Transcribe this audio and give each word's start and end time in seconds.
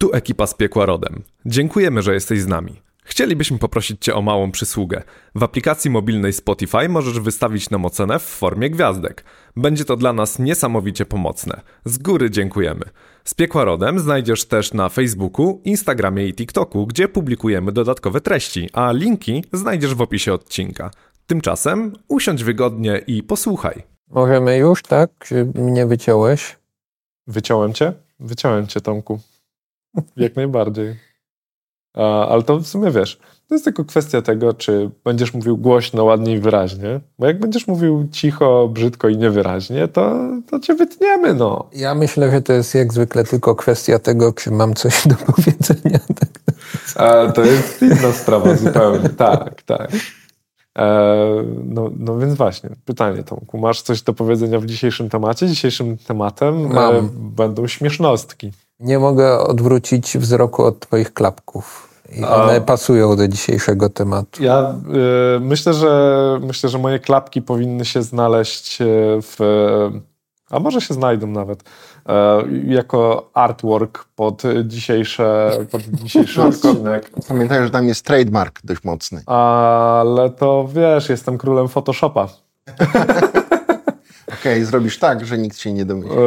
Tu 0.00 0.10
ekipa 0.12 0.46
z 0.46 0.54
Piekła 0.54 0.86
Rodem. 0.86 1.22
Dziękujemy, 1.46 2.02
że 2.02 2.14
jesteś 2.14 2.40
z 2.40 2.46
nami. 2.46 2.82
Chcielibyśmy 3.04 3.58
poprosić 3.58 4.04
Cię 4.04 4.14
o 4.14 4.22
małą 4.22 4.50
przysługę. 4.50 5.02
W 5.34 5.42
aplikacji 5.42 5.90
mobilnej 5.90 6.32
Spotify 6.32 6.88
możesz 6.88 7.20
wystawić 7.20 7.70
nam 7.70 7.84
ocenę 7.84 8.18
w 8.18 8.22
formie 8.22 8.70
gwiazdek. 8.70 9.24
Będzie 9.56 9.84
to 9.84 9.96
dla 9.96 10.12
nas 10.12 10.38
niesamowicie 10.38 11.06
pomocne. 11.06 11.60
Z 11.84 11.98
góry 11.98 12.30
dziękujemy. 12.30 12.84
Z 13.24 13.34
Piekła 13.34 13.64
Rodem 13.64 13.98
znajdziesz 13.98 14.44
też 14.44 14.72
na 14.72 14.88
Facebooku, 14.88 15.60
Instagramie 15.64 16.26
i 16.26 16.34
TikToku, 16.34 16.86
gdzie 16.86 17.08
publikujemy 17.08 17.72
dodatkowe 17.72 18.20
treści, 18.20 18.70
a 18.72 18.92
linki 18.92 19.44
znajdziesz 19.52 19.94
w 19.94 20.02
opisie 20.02 20.32
odcinka. 20.32 20.90
Tymczasem 21.26 21.92
usiądź 22.08 22.44
wygodnie 22.44 23.02
i 23.06 23.22
posłuchaj. 23.22 23.82
Możemy 24.10 24.56
już, 24.56 24.82
tak? 24.82 25.10
Czy 25.18 25.44
mnie 25.54 25.86
wyciąłeś? 25.86 26.56
Wyciąłem 27.26 27.72
cię? 27.72 27.92
Wyciąłem 28.20 28.66
cię, 28.66 28.80
Tomku. 28.80 29.20
Jak 30.16 30.36
najbardziej. 30.36 30.96
Ale 32.28 32.42
to 32.42 32.58
w 32.58 32.66
sumie 32.66 32.90
wiesz, 32.90 33.18
to 33.48 33.54
jest 33.54 33.64
tylko 33.64 33.84
kwestia 33.84 34.22
tego, 34.22 34.54
czy 34.54 34.90
będziesz 35.04 35.34
mówił 35.34 35.56
głośno, 35.56 36.04
ładnie 36.04 36.32
i 36.32 36.38
wyraźnie. 36.38 37.00
Bo 37.18 37.26
jak 37.26 37.40
będziesz 37.40 37.66
mówił 37.66 38.08
cicho, 38.12 38.68
brzydko 38.72 39.08
i 39.08 39.16
niewyraźnie, 39.16 39.88
to, 39.88 40.16
to 40.50 40.60
cię 40.60 40.74
wytniemy, 40.74 41.34
no. 41.34 41.70
Ja 41.72 41.94
myślę, 41.94 42.30
że 42.30 42.42
to 42.42 42.52
jest 42.52 42.74
jak 42.74 42.92
zwykle 42.92 43.24
tylko 43.24 43.54
kwestia 43.54 43.98
tego, 43.98 44.32
czy 44.32 44.50
mam 44.50 44.74
coś 44.74 45.06
do 45.08 45.14
powiedzenia. 45.14 45.98
Tak? 46.20 46.28
A, 46.96 47.32
to 47.32 47.44
jest 47.44 47.82
inna 47.82 48.12
sprawa 48.12 48.56
zupełnie. 48.56 49.08
Tak, 49.08 49.62
tak. 49.62 49.90
E, 50.78 51.44
no, 51.64 51.90
no 51.98 52.18
więc 52.18 52.34
właśnie, 52.34 52.70
pytanie 52.84 53.22
Tomku, 53.22 53.58
masz 53.58 53.82
coś 53.82 54.02
do 54.02 54.12
powiedzenia 54.14 54.58
w 54.58 54.66
dzisiejszym 54.66 55.08
temacie? 55.08 55.48
Dzisiejszym 55.48 55.96
tematem 55.98 56.66
e, 56.66 56.68
Mam. 56.68 57.10
będą 57.12 57.66
śmiesznostki. 57.66 58.52
Nie 58.80 58.98
mogę 58.98 59.38
odwrócić 59.38 60.18
wzroku 60.18 60.64
od 60.64 60.80
twoich 60.80 61.14
klapków. 61.14 61.88
I 62.12 62.24
A- 62.24 62.34
one 62.44 62.60
pasują 62.60 63.16
do 63.16 63.28
dzisiejszego 63.28 63.88
tematu. 63.90 64.42
Ja 64.42 64.74
y, 65.36 65.40
myślę, 65.40 65.74
że 65.74 66.40
myślę, 66.42 66.70
że 66.70 66.78
moje 66.78 66.98
klapki 66.98 67.42
powinny 67.42 67.84
się 67.84 68.02
znaleźć 68.02 68.80
e, 68.82 68.84
w. 69.22 69.36
A 70.50 70.58
może 70.60 70.80
się 70.80 70.94
znajdą 70.94 71.26
nawet. 71.26 71.62
e, 72.08 72.42
Jako 72.66 73.30
artwork 73.34 74.04
pod 74.16 74.42
dzisiejsze, 74.64 75.50
pod 75.70 75.82
dzisiejszy 75.82 76.42
odcinek. 76.48 77.10
Pamiętaj, 77.28 77.64
że 77.64 77.70
tam 77.70 77.88
jest 77.88 78.04
trademark 78.04 78.60
dość 78.64 78.84
mocny. 78.84 79.22
Ale 79.26 80.30
to 80.30 80.68
wiesz, 80.74 81.08
jestem 81.08 81.38
królem 81.38 81.68
Photoshopa. 81.68 82.28
Okej, 84.48 84.64
zrobisz 84.64 84.98
tak, 84.98 85.26
że 85.26 85.38
nikt 85.38 85.58
się 85.58 85.72
nie 85.72 85.84
domyśli. 85.84 86.12
E, 86.16 86.18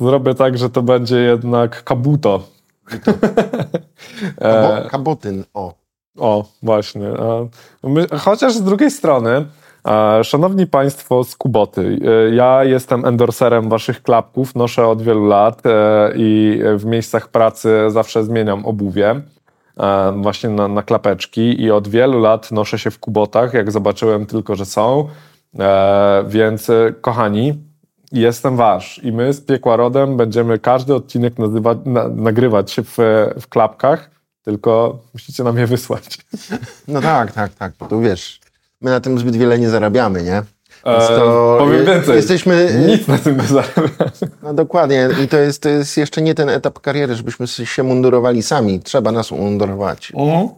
Zrobię 0.00 0.34
tak, 0.34 0.58
że 0.58 0.70
to 0.70 0.82
będzie 0.82 1.16
jednak 1.16 1.84
kabuto. 1.84 2.42
E, 4.38 4.52
Kabo, 4.52 4.88
kabotyn, 4.90 5.44
o. 5.54 5.74
O, 6.18 6.44
właśnie. 6.62 7.06
E, 7.06 7.48
chociaż 8.18 8.54
z 8.54 8.62
drugiej 8.62 8.90
strony, 8.90 9.44
e, 9.88 10.24
szanowni 10.24 10.66
Państwo 10.66 11.24
z 11.24 11.36
Kuboty, 11.36 11.98
e, 12.30 12.34
ja 12.34 12.64
jestem 12.64 13.04
endorserem 13.04 13.68
Waszych 13.68 14.02
klapków, 14.02 14.54
noszę 14.54 14.86
od 14.86 15.02
wielu 15.02 15.26
lat 15.26 15.62
e, 15.66 16.12
i 16.16 16.60
w 16.76 16.84
miejscach 16.84 17.28
pracy 17.28 17.70
zawsze 17.88 18.24
zmieniam 18.24 18.66
obuwie. 18.66 19.20
e, 19.80 20.12
Właśnie 20.22 20.50
na, 20.50 20.68
na 20.68 20.82
klapeczki 20.82 21.62
i 21.62 21.70
od 21.70 21.88
wielu 21.88 22.20
lat 22.20 22.52
noszę 22.52 22.78
się 22.78 22.90
w 22.90 22.98
kubotach, 22.98 23.54
jak 23.54 23.70
zobaczyłem 23.70 24.26
tylko, 24.26 24.56
że 24.56 24.64
są. 24.66 25.08
E, 25.58 26.24
Więc 26.28 26.70
e, 26.70 26.94
kochani, 27.00 27.64
jestem 28.12 28.56
wasz 28.56 29.00
i 29.04 29.12
my 29.12 29.32
z 29.32 29.40
Piekła 29.40 29.76
Rodem 29.76 30.16
będziemy 30.16 30.58
każdy 30.58 30.94
odcinek 30.94 31.38
nazywać, 31.38 31.78
na, 31.84 32.08
nagrywać 32.08 32.70
się 32.70 32.82
w, 32.82 32.96
w 33.40 33.48
klapkach, 33.48 34.10
tylko 34.42 34.98
musicie 35.14 35.44
nam 35.44 35.58
je 35.58 35.66
wysłać. 35.66 36.18
No 36.88 37.00
tak, 37.00 37.32
tak, 37.32 37.54
tak. 37.54 37.72
bo 37.78 37.86
Tu 37.86 38.00
wiesz, 38.00 38.40
my 38.80 38.90
na 38.90 39.00
tym 39.00 39.18
zbyt 39.18 39.36
wiele 39.36 39.58
nie 39.58 39.70
zarabiamy, 39.70 40.22
nie? 40.22 40.42
E, 40.84 41.08
to 41.08 41.56
powiem 41.60 41.86
więcej. 41.86 42.16
Jesteśmy. 42.16 42.84
Nic 42.86 43.08
na 43.08 43.18
tym 43.18 43.36
nie 43.36 43.42
zarabiamy. 43.42 44.10
No 44.42 44.54
dokładnie. 44.54 45.08
I 45.24 45.28
to 45.28 45.36
jest, 45.36 45.62
to 45.62 45.68
jest 45.68 45.96
jeszcze 45.96 46.22
nie 46.22 46.34
ten 46.34 46.48
etap 46.48 46.80
kariery, 46.80 47.14
żebyśmy 47.14 47.46
się 47.46 47.82
mundurowali 47.82 48.42
sami. 48.42 48.80
Trzeba 48.80 49.12
nas 49.12 49.32
umundurować. 49.32 50.12
E, 50.16 50.48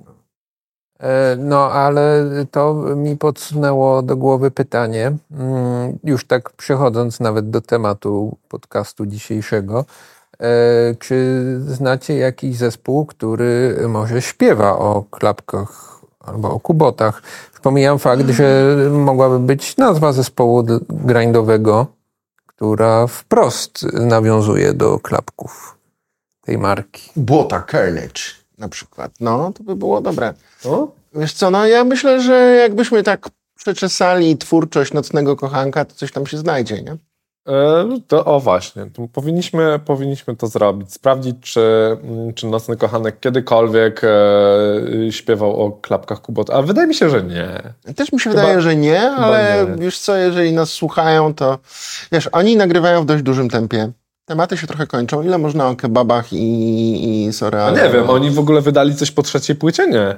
No, 1.38 1.72
ale 1.72 2.25
to 2.50 2.75
mi 2.75 3.16
podsunęło 3.16 4.03
do 4.03 4.16
głowy 4.16 4.50
pytanie, 4.50 5.12
mm, 5.31 5.99
już 6.05 6.27
tak 6.27 6.50
przechodząc 6.50 7.21
nawet 7.21 7.50
do 7.50 7.61
tematu 7.61 8.37
podcastu 8.49 9.06
dzisiejszego. 9.06 9.84
e, 10.41 10.94
Czy 10.99 11.44
znacie 11.60 12.19
jakiś 12.19 12.56
zespół, 12.56 13.06
który 13.06 13.77
może 13.89 14.22
śpiewa 14.22 14.78
o 14.78 15.05
klapkach 15.10 16.00
albo 16.21 16.50
o 16.50 16.60
kubotach? 16.60 17.22
Pomijam 17.62 17.99
fakt, 17.99 18.28
że 18.31 18.77
mogłaby 18.91 19.39
być 19.39 19.77
nazwa 19.77 20.12
zespołu 20.12 20.65
grindowego, 20.89 21.87
która 22.47 23.06
wprost 23.06 23.87
nawiązuje 23.93 24.72
do 24.72 24.99
klapków 24.99 25.78
tej 26.41 26.59
marki. 26.59 27.10
Błota 27.16 27.65
Carnage 27.71 28.40
na 28.60 28.69
przykład. 28.69 29.12
No, 29.21 29.53
to 29.54 29.62
by 29.65 29.76
było 29.76 30.00
dobre. 30.00 30.34
O? 30.65 30.88
Wiesz 31.15 31.32
co, 31.32 31.50
no 31.50 31.66
ja 31.66 31.84
myślę, 31.84 32.21
że 32.21 32.34
jakbyśmy 32.62 33.03
tak 33.03 33.28
przeczesali 33.56 34.37
twórczość 34.37 34.93
Nocnego 34.93 35.37
Kochanka, 35.37 35.84
to 35.84 35.94
coś 35.94 36.12
tam 36.12 36.26
się 36.26 36.38
znajdzie, 36.38 36.82
nie? 36.82 36.97
E, 37.48 37.88
to, 38.09 38.25
o 38.25 38.41
właśnie, 38.41 38.87
to 38.93 39.09
powinniśmy, 39.12 39.78
powinniśmy 39.84 40.37
to 40.37 40.47
zrobić. 40.47 40.93
Sprawdzić, 40.93 41.37
czy, 41.41 41.60
mm, 42.03 42.34
czy 42.34 42.47
Nocny 42.47 42.76
Kochanek 42.76 43.21
kiedykolwiek 43.21 44.00
e, 44.04 45.12
śpiewał 45.12 45.60
o 45.62 45.71
klapkach 45.72 46.21
Kubota. 46.22 46.53
A 46.54 46.62
wydaje 46.62 46.87
mi 46.88 46.94
się, 46.94 47.10
że 47.10 47.22
nie. 47.22 47.62
Też 47.94 48.12
mi 48.12 48.21
się 48.21 48.31
Chyba- 48.31 48.42
wydaje, 48.42 48.60
że 48.60 48.77
nie, 48.77 49.10
ale 49.10 49.66
nie. 49.71 49.77
wiesz 49.82 49.98
co, 49.98 50.16
jeżeli 50.16 50.53
nas 50.53 50.71
słuchają, 50.71 51.34
to 51.34 51.59
wiesz, 52.12 52.28
oni 52.32 52.56
nagrywają 52.56 53.03
w 53.03 53.06
dość 53.06 53.22
dużym 53.22 53.50
tempie. 53.50 53.92
Tematy 54.30 54.56
się 54.56 54.66
trochę 54.66 54.86
kończą. 54.86 55.22
Ile 55.22 55.38
można 55.38 55.68
o 55.68 55.76
kebabach 55.76 56.32
i, 56.32 57.26
i 57.26 57.32
sorry, 57.32 57.60
A 57.60 57.70
nie 57.70 57.91
wiem, 57.92 58.10
oni 58.10 58.30
w 58.30 58.38
ogóle 58.38 58.60
wydali 58.60 58.94
coś 58.94 59.10
po 59.10 59.22
trzeciej 59.22 59.56
płycie? 59.56 59.86
Nie. 59.86 60.16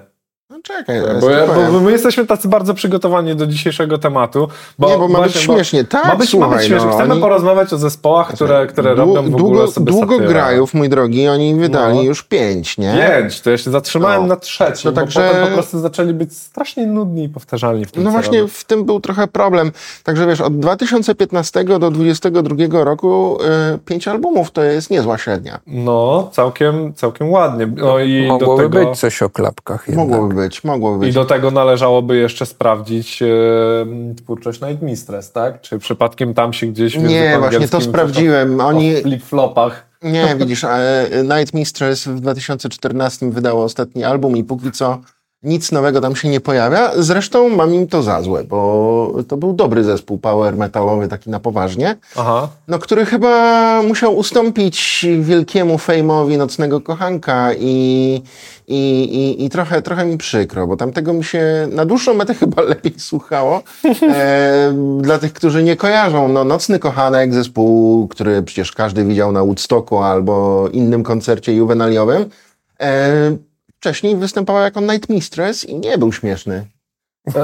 Czekaj, 0.62 1.00
Bo, 1.00 1.20
bo, 1.20 1.30
ja, 1.30 1.46
bo 1.72 1.80
my 1.80 1.92
jesteśmy 1.92 2.26
tacy 2.26 2.48
bardzo 2.48 2.74
przygotowani 2.74 3.36
do 3.36 3.46
dzisiejszego 3.46 3.98
tematu. 3.98 4.48
Bo 4.78 4.88
Nie, 4.88 4.98
bo 4.98 5.08
ma 5.08 5.20
być 5.22 5.32
właśnie, 5.32 5.46
bo- 5.46 5.54
śmiesznie. 5.54 5.84
Tak, 5.84 6.04
ma 6.04 6.16
być, 6.16 6.30
słuchaj, 6.30 6.50
ma 6.50 6.56
być 6.56 6.66
śmiesznie. 6.66 6.86
no, 6.88 6.94
Chcemy 6.94 7.12
oni- 7.12 7.22
porozmawiać 7.22 7.72
o 7.72 7.78
zespołach, 7.78 8.32
które, 8.34 8.66
które 8.66 8.94
Dłu- 8.94 8.96
robią 8.96 9.14
w 9.14 9.18
ogóle 9.18 9.38
długo, 9.38 9.68
sobie 9.68 9.92
Długo 9.92 10.06
satyrę. 10.14 10.28
grajów, 10.28 10.74
mój 10.74 10.88
drogi, 10.88 11.28
oni 11.28 11.54
wydali 11.54 11.96
No. 11.96 12.02
już 12.02 12.22
pięć, 12.22 12.78
nie? 12.78 12.94
Pięć, 13.20 13.40
to 13.40 13.50
ja 13.50 13.58
się 13.58 13.70
zatrzymałem 13.70 14.22
No. 14.22 14.26
na 14.28 14.36
trzecim, 14.36 14.88
No 14.90 14.92
bo 14.94 15.00
także- 15.00 15.28
potem 15.28 15.46
po 15.46 15.52
prostu 15.52 15.78
zaczęli 15.78 16.12
być 16.14 16.36
strasznie 16.36 16.86
nudni 16.86 17.24
i 17.24 17.28
powtarzalni 17.28 17.84
w 17.84 17.92
tym, 17.92 18.02
No 18.04 18.10
właśnie 18.10 18.38
robią. 18.40 18.52
w 18.54 18.64
tym 18.64 18.84
był 18.84 19.00
trochę 19.00 19.26
problem. 19.28 19.72
Także 20.04 20.26
wiesz, 20.26 20.40
od 20.40 20.58
2015 20.58 21.78
do 21.78 21.90
2022 21.90 22.84
roku 22.84 23.38
y, 23.74 23.78
pięć 23.78 24.08
albumów 24.08 24.50
to 24.50 24.62
jest 24.62 24.90
niezła 24.90 25.18
średnia. 25.18 25.60
No, 25.66 26.28
całkiem, 26.32 26.94
całkiem 26.94 27.30
ładnie. 27.30 27.66
No 27.76 27.98
i 27.98 28.22
do 28.26 28.32
Mogłoby 28.32 28.62
tego, 28.62 28.86
być 28.90 28.98
coś 28.98 29.22
o 29.22 29.30
klapkach 29.30 29.88
jednak. 29.88 30.08
Mogłoby 30.08 30.34
być, 30.34 30.51
mogłoby 30.64 30.98
być. 30.98 31.08
I 31.10 31.12
do 31.12 31.24
tego 31.24 31.50
należałoby 31.50 32.16
jeszcze 32.16 32.46
sprawdzić 32.46 33.22
e, 33.22 33.26
twórczość 34.16 34.60
Night 34.60 34.82
Mistress, 34.82 35.32
tak? 35.32 35.60
Czy 35.60 35.78
przypadkiem 35.78 36.34
tam 36.34 36.52
się 36.52 36.66
gdzieś... 36.66 36.96
Nie, 36.96 37.36
właśnie 37.38 37.68
to 37.68 37.80
sprawdziłem. 37.80 38.60
Oni, 38.60 38.96
O 38.96 39.00
flip-flopach. 39.00 39.70
Nie, 40.02 40.36
widzisz, 40.38 40.64
e, 40.64 41.08
Night 41.22 41.54
Mistress 41.54 42.06
w 42.06 42.20
2014 42.20 43.30
wydało 43.30 43.64
ostatni 43.64 44.04
album 44.04 44.36
i 44.36 44.44
póki 44.44 44.72
co 44.72 44.98
nic 45.42 45.72
nowego 45.72 46.00
tam 46.00 46.16
się 46.16 46.28
nie 46.28 46.40
pojawia. 46.40 46.90
Zresztą 46.96 47.48
mam 47.48 47.74
im 47.74 47.86
to 47.86 48.02
za 48.02 48.22
złe, 48.22 48.44
bo 48.44 49.12
to 49.28 49.36
był 49.36 49.52
dobry 49.52 49.84
zespół 49.84 50.18
power 50.18 50.56
metalowy, 50.56 51.08
taki 51.08 51.30
na 51.30 51.40
poważnie, 51.40 51.96
Aha. 52.16 52.48
no, 52.68 52.78
który 52.78 53.06
chyba 53.06 53.82
musiał 53.82 54.16
ustąpić 54.16 55.06
wielkiemu 55.20 55.78
fejmowi 55.78 56.38
Nocnego 56.38 56.80
Kochanka 56.80 57.50
i, 57.58 58.22
i, 58.68 59.02
i, 59.02 59.44
i 59.44 59.50
trochę, 59.50 59.82
trochę 59.82 60.04
mi 60.04 60.18
przykro, 60.18 60.66
bo 60.66 60.76
tamtego 60.76 61.12
mi 61.12 61.24
się 61.24 61.68
na 61.70 61.84
dłuższą 61.84 62.14
metę 62.14 62.34
chyba 62.42 62.62
lepiej 62.62 62.94
słuchało. 62.98 63.62
E, 64.02 64.72
dla 64.98 65.18
tych, 65.18 65.32
którzy 65.32 65.62
nie 65.62 65.76
kojarzą, 65.76 66.28
no, 66.28 66.44
Nocny 66.44 66.78
Kochanek, 66.78 67.34
zespół, 67.34 68.08
który 68.08 68.42
przecież 68.42 68.72
każdy 68.72 69.04
widział 69.04 69.32
na 69.32 69.44
Woodstocku 69.44 69.98
albo 69.98 70.68
innym 70.72 71.02
koncercie 71.02 71.54
juwenaliowym, 71.54 72.24
e, 72.80 73.36
wcześniej 73.82 74.16
występował 74.16 74.62
jako 74.62 74.80
Night 74.80 75.08
Mistress 75.08 75.64
i 75.64 75.78
nie 75.78 75.98
był 75.98 76.12
śmieszny. 76.12 76.66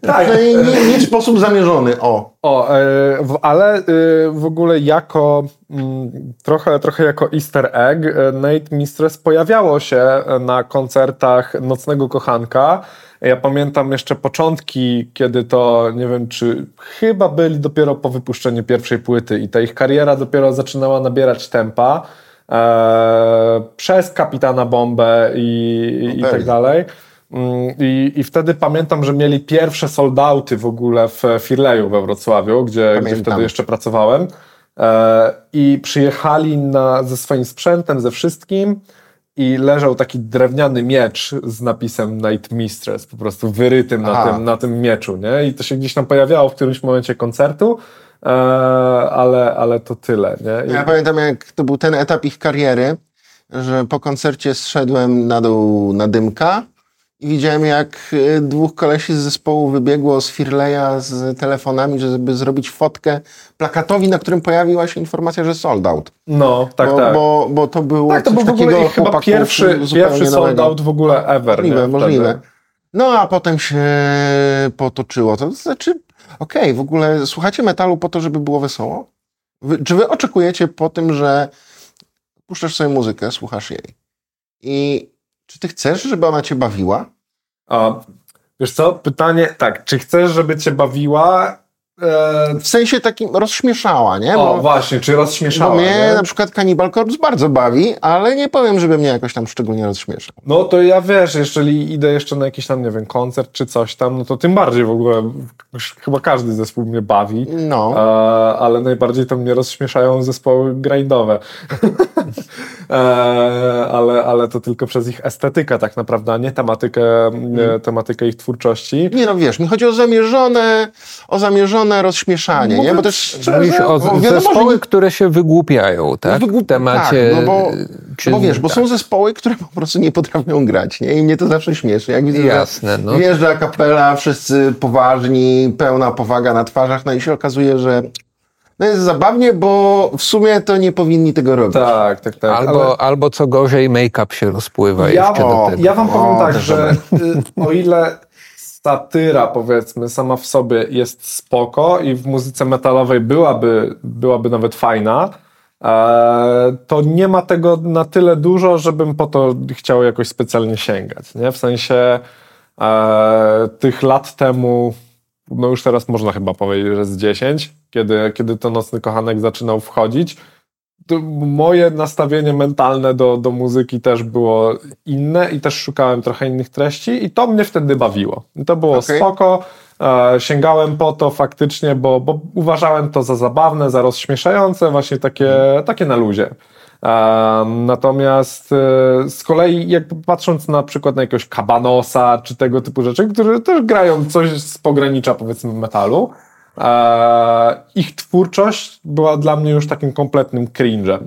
Tak, 0.00 0.28
No, 0.28 0.34
nie, 0.62 0.86
nie 0.86 0.98
w 0.98 1.02
sposób 1.02 1.38
zamierzony, 1.38 2.00
o. 2.00 2.36
O, 2.42 2.68
e, 2.68 2.78
w, 3.22 3.38
ale 3.42 3.74
e, 3.74 3.82
w 4.30 4.44
ogóle 4.44 4.78
jako 4.78 5.44
mm, 5.70 6.32
trochę, 6.42 6.78
trochę 6.78 7.04
jako 7.04 7.32
easter 7.32 7.70
egg 7.72 8.06
e, 8.06 8.32
Nate 8.32 8.76
Mistress 8.76 9.18
pojawiało 9.18 9.80
się 9.80 9.96
e, 9.96 10.38
na 10.38 10.64
koncertach 10.64 11.54
Nocnego 11.60 12.08
Kochanka. 12.08 12.82
Ja 13.20 13.36
pamiętam 13.36 13.92
jeszcze 13.92 14.14
początki, 14.14 15.10
kiedy 15.14 15.44
to, 15.44 15.90
nie 15.94 16.08
wiem, 16.08 16.28
czy 16.28 16.66
chyba 16.78 17.28
byli 17.28 17.60
dopiero 17.60 17.94
po 17.94 18.08
wypuszczeniu 18.08 18.64
pierwszej 18.64 18.98
płyty 18.98 19.38
i 19.38 19.48
ta 19.48 19.60
ich 19.60 19.74
kariera 19.74 20.16
dopiero 20.16 20.52
zaczynała 20.52 21.00
nabierać 21.00 21.48
tempa. 21.48 22.06
E, 22.52 23.62
przez 23.76 24.10
Kapitana 24.10 24.66
Bombę 24.66 25.30
i, 25.34 26.10
i, 26.14 26.20
i 26.20 26.22
tak 26.22 26.44
dalej. 26.44 26.84
Mm, 27.32 27.74
I, 27.78 28.12
I 28.16 28.24
wtedy 28.24 28.54
pamiętam, 28.54 29.04
że 29.04 29.12
mieli 29.12 29.40
pierwsze 29.40 29.88
soldauty 29.88 30.56
w 30.56 30.66
ogóle 30.66 31.08
w 31.08 31.22
Firleju 31.40 31.88
we 31.88 32.02
Wrocławiu, 32.02 32.64
gdzie, 32.64 33.00
gdzie 33.02 33.16
wtedy 33.16 33.42
jeszcze 33.42 33.62
pracowałem. 33.62 34.28
E, 34.78 35.34
I 35.52 35.80
przyjechali 35.82 36.58
na, 36.58 37.02
ze 37.02 37.16
swoim 37.16 37.44
sprzętem, 37.44 38.00
ze 38.00 38.10
wszystkim 38.10 38.80
i 39.36 39.56
leżał 39.56 39.94
taki 39.94 40.18
drewniany 40.18 40.82
miecz 40.82 41.34
z 41.44 41.62
napisem 41.62 42.18
Night 42.18 42.52
Mistress, 42.52 43.06
po 43.06 43.16
prostu 43.16 43.50
wyrytym 43.50 44.02
na 44.02 44.24
tym, 44.24 44.44
na 44.44 44.56
tym 44.56 44.80
mieczu, 44.80 45.16
nie? 45.16 45.48
I 45.48 45.54
to 45.54 45.62
się 45.62 45.76
gdzieś 45.76 45.94
tam 45.94 46.06
pojawiało 46.06 46.48
w 46.48 46.54
którymś 46.54 46.82
momencie 46.82 47.14
koncertu, 47.14 47.78
ale, 49.10 49.54
ale 49.56 49.80
to 49.80 49.96
tyle, 49.96 50.36
nie? 50.40 50.72
I... 50.72 50.74
Ja 50.74 50.84
pamiętam, 50.84 51.16
jak 51.16 51.52
to 51.52 51.64
był 51.64 51.78
ten 51.78 51.94
etap 51.94 52.24
ich 52.24 52.38
kariery, 52.38 52.96
że 53.50 53.84
po 53.84 54.00
koncercie 54.00 54.54
zszedłem 54.54 55.28
na 55.28 55.40
dół 55.40 55.92
na 55.92 56.08
dymka 56.08 56.62
i 57.20 57.28
widziałem, 57.28 57.64
jak 57.64 57.98
y, 58.12 58.40
dwóch 58.40 58.74
kolesi 58.74 59.14
z 59.14 59.18
zespołu 59.18 59.68
wybiegło 59.70 60.20
z 60.20 60.30
Firleja 60.30 61.00
z 61.00 61.38
telefonami, 61.38 61.98
żeby 61.98 62.34
zrobić 62.34 62.70
fotkę 62.70 63.20
plakatowi, 63.56 64.08
na 64.08 64.18
którym 64.18 64.40
pojawiła 64.40 64.86
się 64.86 65.00
informacja, 65.00 65.44
że 65.44 65.54
sold 65.54 65.86
out. 65.86 66.10
No, 66.26 66.68
tak, 66.76 66.90
bo, 66.90 66.96
tak. 66.96 67.14
Bo, 67.14 67.48
bo 67.50 67.66
to 67.66 67.82
było 67.82 68.12
tak, 68.12 68.24
to 68.24 68.30
był 68.30 68.44
w 68.44 68.48
ogóle 68.48 68.88
chyba 68.88 69.20
pierwszy, 69.20 69.80
pierwszy 69.94 70.26
sold 70.26 70.60
out 70.60 70.80
w 70.80 70.88
ogóle 70.88 71.26
ever. 71.26 71.58
Możliwe, 71.58 71.80
nie? 71.80 71.88
możliwe. 71.88 72.40
No, 72.94 73.06
a 73.06 73.26
potem 73.26 73.58
się 73.58 73.84
potoczyło. 74.76 75.36
To 75.36 75.50
znaczy, 75.50 76.00
okej, 76.38 76.62
okay, 76.62 76.74
w 76.74 76.80
ogóle 76.80 77.26
słuchacie 77.26 77.62
metalu 77.62 77.96
po 77.96 78.08
to, 78.08 78.20
żeby 78.20 78.40
było 78.40 78.60
wesoło? 78.60 79.10
Wy, 79.62 79.84
czy 79.84 79.94
wy 79.94 80.08
oczekujecie 80.08 80.68
po 80.68 80.90
tym, 80.90 81.14
że 81.14 81.48
puszczasz 82.46 82.74
sobie 82.74 82.90
muzykę, 82.90 83.32
słuchasz 83.32 83.70
jej 83.70 83.96
i 84.62 85.08
czy 85.46 85.58
ty 85.58 85.68
chcesz, 85.68 86.02
żeby 86.02 86.26
ona 86.26 86.42
cię 86.42 86.54
bawiła? 86.54 87.10
A, 87.66 87.94
wiesz 88.60 88.72
co, 88.72 88.92
pytanie, 88.92 89.54
tak, 89.58 89.84
czy 89.84 89.98
chcesz, 89.98 90.30
żeby 90.30 90.58
cię 90.58 90.70
bawiła? 90.72 91.58
E... 92.02 92.54
W 92.60 92.68
sensie 92.68 93.00
takim 93.00 93.36
rozśmieszała, 93.36 94.18
nie? 94.18 94.34
Bo, 94.34 94.54
o, 94.54 94.58
właśnie, 94.58 95.00
czy 95.00 95.16
rozśmieszała, 95.16 95.70
Bo 95.70 95.76
mnie 95.76 96.08
nie? 96.08 96.14
na 96.14 96.22
przykład 96.22 96.50
Cannibal 96.50 96.90
Corpse 96.90 97.18
bardzo 97.18 97.48
bawi, 97.48 97.94
ale 98.00 98.36
nie 98.36 98.48
powiem, 98.48 98.80
żeby 98.80 98.98
mnie 98.98 99.08
jakoś 99.08 99.34
tam 99.34 99.46
szczególnie 99.46 99.86
rozśmieszał. 99.86 100.34
No 100.46 100.64
to 100.64 100.82
ja 100.82 101.00
wiesz, 101.00 101.34
jeżeli 101.34 101.92
idę 101.92 102.12
jeszcze 102.12 102.36
na 102.36 102.44
jakiś 102.44 102.66
tam, 102.66 102.82
nie 102.82 102.90
wiem, 102.90 103.06
koncert 103.06 103.52
czy 103.52 103.66
coś 103.66 103.96
tam, 103.96 104.18
no 104.18 104.24
to 104.24 104.36
tym 104.36 104.54
bardziej 104.54 104.84
w 104.84 104.90
ogóle, 104.90 105.30
chyba 106.00 106.20
każdy 106.20 106.52
zespół 106.52 106.86
mnie 106.86 107.02
bawi, 107.02 107.46
no. 107.50 107.94
E, 107.96 108.58
ale 108.58 108.80
najbardziej 108.80 109.26
to 109.26 109.36
mnie 109.36 109.54
rozśmieszają 109.54 110.22
zespoły 110.22 110.74
grindowe. 110.74 111.38
e, 112.90 112.94
ale, 113.92 114.24
ale 114.24 114.48
to 114.48 114.60
tylko 114.60 114.86
przez 114.86 115.08
ich 115.08 115.26
estetykę 115.26 115.78
tak 115.78 115.96
naprawdę, 115.96 116.32
a 116.32 116.36
nie 116.36 116.52
tematykę, 116.52 117.30
hmm. 117.32 117.80
tematykę 117.80 118.28
ich 118.28 118.36
twórczości. 118.36 119.10
Nie 119.12 119.26
no, 119.26 119.34
wiesz, 119.34 119.58
mi 119.58 119.66
chodzi 119.66 119.86
o 119.86 119.92
zamierzone, 119.92 120.88
o 121.28 121.38
zamierzone 121.38 121.85
rozśmieszanie, 121.92 122.76
Mówiąc 122.76 122.92
nie? 122.92 122.96
Bo 122.96 123.02
też 123.02 123.16
szczerze, 123.16 123.86
o 123.86 123.98
no, 123.98 124.20
zespoły, 124.20 124.74
że... 124.74 124.80
które 124.80 125.10
się 125.10 125.28
wygłupiają, 125.28 126.18
tak? 126.20 126.40
Wygłup... 126.40 126.64
W 126.64 126.66
temacie... 126.66 127.30
Tak, 127.30 127.40
no 127.40 127.46
bo, 127.46 127.70
czy... 128.16 128.30
bo 128.30 128.40
wiesz, 128.40 128.58
bo 128.58 128.68
tak. 128.68 128.74
są 128.74 128.86
zespoły, 128.86 129.34
które 129.34 129.54
po 129.56 129.80
prostu 129.80 129.98
nie 129.98 130.12
potrafią 130.12 130.66
grać, 130.66 131.00
nie? 131.00 131.14
I 131.14 131.22
mnie 131.22 131.36
to 131.36 131.46
zawsze 131.48 131.74
śmieszy. 131.74 132.12
Jak 132.12 132.24
widzę, 132.24 132.38
Jasne, 132.38 132.98
no. 132.98 133.16
wjeżdża 133.18 133.54
kapela, 133.54 134.16
wszyscy 134.16 134.74
poważni, 134.80 135.74
pełna 135.78 136.10
powaga 136.10 136.54
na 136.54 136.64
twarzach, 136.64 137.04
no 137.04 137.12
i 137.12 137.20
się 137.20 137.32
okazuje, 137.32 137.78
że 137.78 138.02
no 138.78 138.86
jest 138.86 139.00
zabawnie, 139.00 139.52
bo 139.52 140.10
w 140.18 140.22
sumie 140.22 140.60
to 140.60 140.76
nie 140.76 140.92
powinni 140.92 141.34
tego 141.34 141.56
robić. 141.56 141.74
Tak, 141.74 142.20
tak, 142.20 142.36
tak. 142.36 142.50
Albo, 142.50 142.86
ale... 142.86 142.96
albo 142.96 143.30
co 143.30 143.46
gorzej, 143.46 143.90
make-up 143.90 144.34
się 144.34 144.50
rozpływa 144.50 145.10
ja, 145.10 145.28
jeszcze 145.28 145.44
o, 145.44 145.64
do 145.64 145.70
tego. 145.70 145.82
Ja 145.82 145.94
wam 145.94 146.08
powiem 146.08 146.36
o, 146.36 146.38
tak, 146.38 146.58
że 146.58 146.96
y, 147.12 147.62
o 147.66 147.72
ile 147.72 148.18
satyra 148.86 149.46
powiedzmy 149.46 150.08
sama 150.08 150.36
w 150.36 150.46
sobie 150.46 150.86
jest 150.90 151.34
spoko 151.34 151.98
i 151.98 152.14
w 152.14 152.26
muzyce 152.26 152.64
metalowej 152.64 153.20
byłaby, 153.20 153.94
byłaby 154.04 154.50
nawet 154.50 154.74
fajna, 154.74 155.30
e, 155.84 156.76
to 156.86 157.02
nie 157.02 157.28
ma 157.28 157.42
tego 157.42 157.76
na 157.82 158.04
tyle 158.04 158.36
dużo, 158.36 158.78
żebym 158.78 159.14
po 159.14 159.26
to 159.26 159.54
chciał 159.72 160.02
jakoś 160.02 160.28
specjalnie 160.28 160.76
sięgać. 160.76 161.34
Nie? 161.34 161.52
W 161.52 161.56
sensie 161.56 162.18
e, 162.80 163.68
tych 163.78 164.02
lat 164.02 164.36
temu 164.36 164.94
no 165.50 165.68
już 165.68 165.82
teraz 165.82 166.08
można 166.08 166.32
chyba 166.32 166.54
powiedzieć, 166.54 166.96
że 166.96 167.04
z 167.04 167.16
10, 167.16 167.72
kiedy, 167.90 168.32
kiedy 168.34 168.56
to 168.56 168.70
Nocny 168.70 169.00
Kochanek 169.00 169.40
zaczynał 169.40 169.80
wchodzić, 169.80 170.36
moje 171.46 171.90
nastawienie 171.90 172.52
mentalne 172.52 173.14
do, 173.14 173.36
do 173.36 173.50
muzyki 173.50 174.00
też 174.00 174.22
było 174.22 174.72
inne 175.06 175.50
i 175.50 175.60
też 175.60 175.74
szukałem 175.74 176.22
trochę 176.22 176.46
innych 176.46 176.68
treści 176.68 177.24
i 177.24 177.30
to 177.30 177.46
mnie 177.46 177.64
wtedy 177.64 177.96
bawiło. 177.96 178.42
I 178.56 178.64
to 178.64 178.76
było 178.76 178.98
okay. 178.98 179.16
spoko, 179.16 179.64
e, 180.00 180.40
sięgałem 180.40 180.96
po 180.96 181.12
to 181.12 181.30
faktycznie, 181.30 181.94
bo, 181.94 182.20
bo 182.20 182.40
uważałem 182.54 183.10
to 183.10 183.22
za 183.22 183.34
zabawne, 183.34 183.90
za 183.90 184.02
rozśmieszające, 184.02 184.90
właśnie 184.90 185.16
takie, 185.16 185.52
takie 185.84 186.06
na 186.06 186.16
luzie. 186.16 186.50
Natomiast 187.66 188.72
e, 188.72 188.76
z 189.30 189.42
kolei, 189.42 189.88
jak 189.88 190.04
patrząc 190.26 190.68
na 190.68 190.82
przykład 190.82 191.16
na 191.16 191.22
jakiegoś 191.22 191.48
Kabanosa 191.48 192.42
czy 192.44 192.56
tego 192.56 192.80
typu 192.80 193.02
rzeczy, 193.02 193.28
które 193.28 193.60
też 193.60 193.82
grają 193.82 194.24
coś 194.24 194.62
z 194.62 194.78
pogranicza 194.78 195.34
powiedzmy 195.34 195.72
metalu, 195.72 196.30
e, 196.30 196.45
ich 197.94 198.14
twórczość 198.14 199.00
była 199.04 199.36
dla 199.36 199.56
mnie 199.56 199.70
już 199.70 199.86
takim 199.86 200.12
kompletnym 200.12 200.66
cringe'em. 200.66 201.20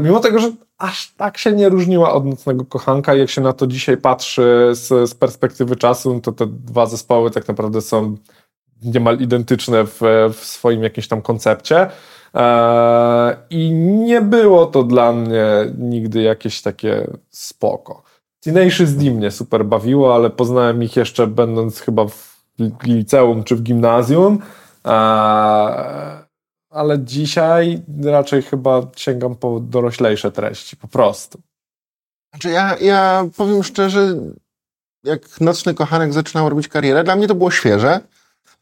Mimo 0.00 0.20
tego, 0.20 0.38
że 0.38 0.50
aż 0.78 1.14
tak 1.16 1.38
się 1.38 1.52
nie 1.52 1.68
różniła 1.68 2.12
od 2.12 2.26
Nocnego 2.26 2.64
Kochanka, 2.64 3.14
jak 3.14 3.30
się 3.30 3.40
na 3.40 3.52
to 3.52 3.66
dzisiaj 3.66 3.96
patrzy 3.96 4.68
z, 4.72 5.10
z 5.10 5.14
perspektywy 5.14 5.76
czasu, 5.76 6.20
to 6.20 6.32
te 6.32 6.46
dwa 6.46 6.86
zespoły 6.86 7.30
tak 7.30 7.48
naprawdę 7.48 7.80
są 7.80 8.16
niemal 8.82 9.18
identyczne 9.18 9.84
w, 9.84 10.00
w 10.32 10.44
swoim 10.44 10.82
jakimś 10.82 11.08
tam 11.08 11.22
koncepcie. 11.22 11.90
I 13.50 13.70
nie 13.72 14.20
było 14.20 14.66
to 14.66 14.82
dla 14.82 15.12
mnie 15.12 15.44
nigdy 15.78 16.22
jakieś 16.22 16.62
takie 16.62 17.06
spoko. 17.30 18.02
Tenacious 18.40 18.92
D 18.92 19.10
mnie 19.10 19.30
super 19.30 19.64
bawiło, 19.64 20.14
ale 20.14 20.30
poznałem 20.30 20.82
ich 20.82 20.96
jeszcze 20.96 21.26
będąc 21.26 21.80
chyba 21.80 22.04
w 22.04 22.29
liceum 22.82 23.44
czy 23.44 23.56
w 23.56 23.62
gimnazjum. 23.62 24.38
Ale 26.70 26.98
dzisiaj 26.98 27.82
raczej 28.04 28.42
chyba 28.42 28.82
sięgam 28.96 29.36
po 29.36 29.60
doroślejsze 29.60 30.32
treści, 30.32 30.76
po 30.76 30.88
prostu. 30.88 31.40
Znaczy 32.32 32.50
ja, 32.50 32.76
ja 32.80 33.26
powiem 33.36 33.62
szczerze, 33.62 34.14
jak 35.04 35.40
Nocny 35.40 35.74
Kochanek 35.74 36.12
zaczynał 36.12 36.48
robić 36.48 36.68
karierę, 36.68 37.04
dla 37.04 37.16
mnie 37.16 37.28
to 37.28 37.34
było 37.34 37.50
świeże 37.50 38.00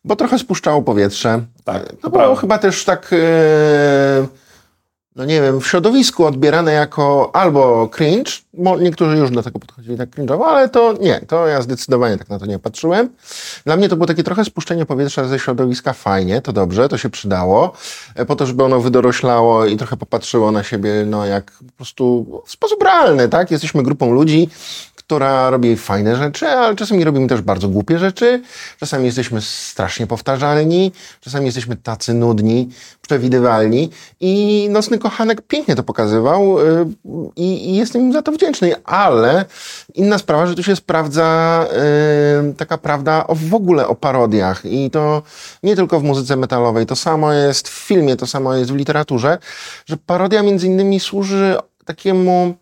bo 0.05 0.17
trochę 0.17 0.38
spuszczało 0.38 0.83
powietrze. 0.83 1.40
Tak, 1.64 1.88
to 1.88 2.11
było 2.11 2.11
prawda. 2.11 2.40
chyba 2.40 2.59
też 2.59 2.85
tak, 2.85 3.11
e, 3.12 4.26
no 5.17 5.25
nie 5.25 5.43
wiem, 5.43 5.61
w 5.61 5.67
środowisku 5.67 6.27
odbierane 6.27 6.73
jako 6.73 7.31
albo 7.33 7.88
cringe, 7.88 8.33
niektórzy 8.81 9.17
już 9.17 9.31
do 9.31 9.43
tego 9.43 9.59
podchodzili 9.59 9.97
tak 9.97 10.11
cringe'owo, 10.11 10.45
ale 10.45 10.69
to 10.69 10.95
nie, 11.00 11.21
to 11.21 11.47
ja 11.47 11.62
zdecydowanie 11.62 12.19
tak 12.19 12.29
na 12.29 12.38
to 12.38 12.47
nie 12.47 12.59
patrzyłem. 12.59 13.11
Dla 13.65 13.77
mnie 13.77 13.88
to 13.88 13.97
było 13.97 14.07
takie 14.07 14.25
trochę 14.25 14.45
spuszczenie 14.45 14.87
powietrza 14.87 15.25
ze 15.25 15.38
środowiska, 15.38 15.93
fajnie, 15.93 16.43
to 16.43 16.53
dobrze, 16.53 16.88
to 16.88 16.99
się 16.99 17.11
przydało, 17.11 17.73
e, 18.15 18.25
po 18.25 18.37
to, 18.37 18.47
żeby 18.47 18.65
ono 18.65 18.81
wydoroślało 18.81 19.67
i 19.67 19.77
trochę 19.77 19.97
popatrzyło 19.97 20.53
na 20.53 20.62
siebie, 20.62 20.91
no 21.07 21.27
jak 21.27 21.53
po 21.53 21.73
prostu 21.77 22.27
w 22.47 22.50
sposób 22.50 22.83
realny, 22.83 23.29
tak? 23.29 23.50
Jesteśmy 23.50 23.83
grupą 23.83 24.12
ludzi, 24.12 24.49
która 25.09 25.50
robi 25.50 25.77
fajne 25.77 26.17
rzeczy, 26.17 26.47
ale 26.47 26.77
czasami 26.77 27.05
robimy 27.05 27.27
też 27.27 27.41
bardzo 27.41 27.69
głupie 27.69 27.99
rzeczy. 27.99 28.43
Czasami 28.81 29.07
jesteśmy 29.07 29.41
strasznie 29.41 30.07
powtarzalni, 30.07 30.93
czasami 31.21 31.47
jesteśmy 31.47 31.77
tacy 31.77 32.15
nudni, 32.15 32.69
przewidywalni. 33.03 33.91
I 34.21 34.67
Nocny 34.71 34.99
Kochanek 34.99 35.43
pięknie 35.43 35.77
to 35.77 35.83
pokazywał 35.83 36.61
y, 36.61 36.87
i, 37.37 37.71
i 37.71 37.77
jestem 37.77 38.03
im 38.03 38.12
za 38.12 38.23
to 38.23 38.33
wdzięczny. 38.33 38.85
Ale 38.85 39.45
inna 39.95 40.19
sprawa, 40.19 40.47
że 40.47 40.55
tu 40.55 40.62
się 40.62 40.77
sprawdza 40.77 41.67
y, 42.50 42.55
taka 42.55 42.79
prawda 42.79 43.27
o, 43.27 43.35
w 43.35 43.55
ogóle 43.55 43.87
o 43.87 43.95
parodiach. 43.95 44.65
I 44.65 44.91
to 44.91 45.23
nie 45.62 45.77
tylko 45.77 46.00
w 46.00 46.03
muzyce 46.03 46.37
metalowej. 46.37 46.87
To 46.87 46.97
samo 46.97 47.33
jest 47.33 47.69
w 47.69 47.87
filmie, 47.87 48.17
to 48.17 48.27
samo 48.27 48.55
jest 48.55 48.73
w 48.73 48.77
literaturze, 48.77 49.38
że 49.87 49.97
parodia 49.97 50.43
między 50.43 50.67
innymi 50.67 51.00
służy 51.00 51.57
takiemu 51.85 52.55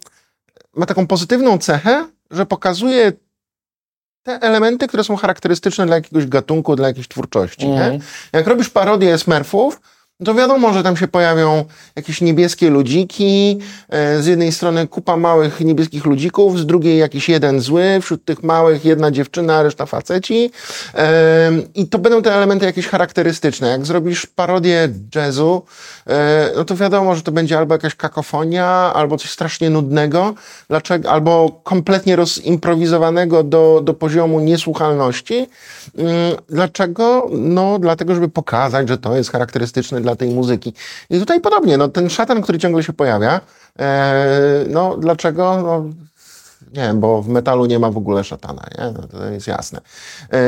ma 0.76 0.87
taką 0.87 1.07
pozytywną 1.07 1.59
cechę, 1.59 2.07
że 2.30 2.47
pokazuje 2.47 3.12
te 4.23 4.33
elementy, 4.33 4.88
które 4.88 5.04
są 5.04 5.16
charakterystyczne 5.16 5.87
dla 5.87 5.97
jakiegoś 5.97 6.26
gatunku, 6.26 6.76
dla 6.76 6.88
jakiejś 6.88 7.09
twórczości. 7.09 7.66
Mm. 7.66 7.99
Jak 8.33 8.47
robisz 8.47 8.71
parodię 8.71 9.18
Smurfów, 9.18 9.80
to 10.25 10.35
wiadomo, 10.35 10.73
że 10.73 10.83
tam 10.83 10.97
się 10.97 11.09
pojawią 11.09 11.65
jakieś 11.97 12.21
niebieskie 12.21 12.71
ludziki, 12.71 13.59
e, 13.89 14.23
z 14.23 14.27
jednej 14.27 14.53
strony 14.53 14.87
kupa 14.87 15.17
małych 15.17 15.61
niebieskich 15.61 16.05
ludzików, 16.05 16.59
z 16.59 16.67
drugiej 16.67 16.99
jakiś 16.99 17.29
jeden 17.29 17.61
zły, 17.61 17.99
wśród 18.03 18.25
tych 18.25 18.43
małych 18.43 18.85
jedna 18.85 19.11
dziewczyna, 19.11 19.63
reszta 19.63 19.87
faceci 19.87 20.51
e, 20.95 21.53
i 21.75 21.89
to 21.89 21.99
będą 21.99 22.23
te 22.23 22.35
elementy 22.35 22.67
jakieś 22.67 22.89
charakterystyczne. 22.89 23.69
Jak 23.69 23.87
zrobisz 23.87 24.27
parodię 24.27 24.89
jazzu, 25.15 25.63
e, 26.07 26.51
no 26.57 26.65
to 26.65 26.77
wiadomo, 26.77 27.15
że 27.15 27.23
to 27.23 27.33
będzie 27.33 27.59
albo 27.59 27.75
jakaś 27.75 27.95
kakofonia, 27.95 28.67
albo 28.95 29.17
coś 29.17 29.31
strasznie 29.31 29.71
nudnego, 29.71 30.35
dlaczego, 30.69 31.11
albo 31.11 31.61
kompletnie 31.65 32.17
rozimprowizowanego 32.17 33.43
do, 33.43 33.81
do 33.85 33.95
poziomu 33.95 34.41
niesłuchalności. 34.41 35.47
Mm, 35.99 36.37
dlaczego? 36.49 37.31
No 37.33 37.79
dlatego, 37.79 38.15
żeby 38.15 38.29
pokazać, 38.29 38.89
że 38.89 38.99
to 38.99 39.17
jest 39.17 39.33
charakterystyczne 39.33 40.06
dla 40.07 40.17
tej 40.17 40.31
muzyki. 40.31 40.73
I 41.11 41.19
tutaj 41.19 41.41
podobnie, 41.41 41.77
no, 41.77 41.89
ten 41.89 42.11
szatan, 42.11 42.43
który 42.43 42.59
ciągle 42.59 42.83
się 42.83 42.93
pojawia, 42.93 43.41
e, 43.79 44.65
no 44.69 44.97
dlaczego? 44.97 45.63
No, 45.63 45.85
nie 46.73 46.83
wiem, 46.83 47.01
bo 47.01 47.23
w 47.23 47.29
metalu 47.29 47.67
nie 47.67 47.79
ma 47.79 47.91
w 47.91 47.97
ogóle 47.97 48.25
szatana, 48.25 48.63
nie? 48.79 48.85
No, 48.93 49.09
to 49.09 49.25
jest 49.25 49.47
jasne. 49.47 49.81
E, 50.33 50.39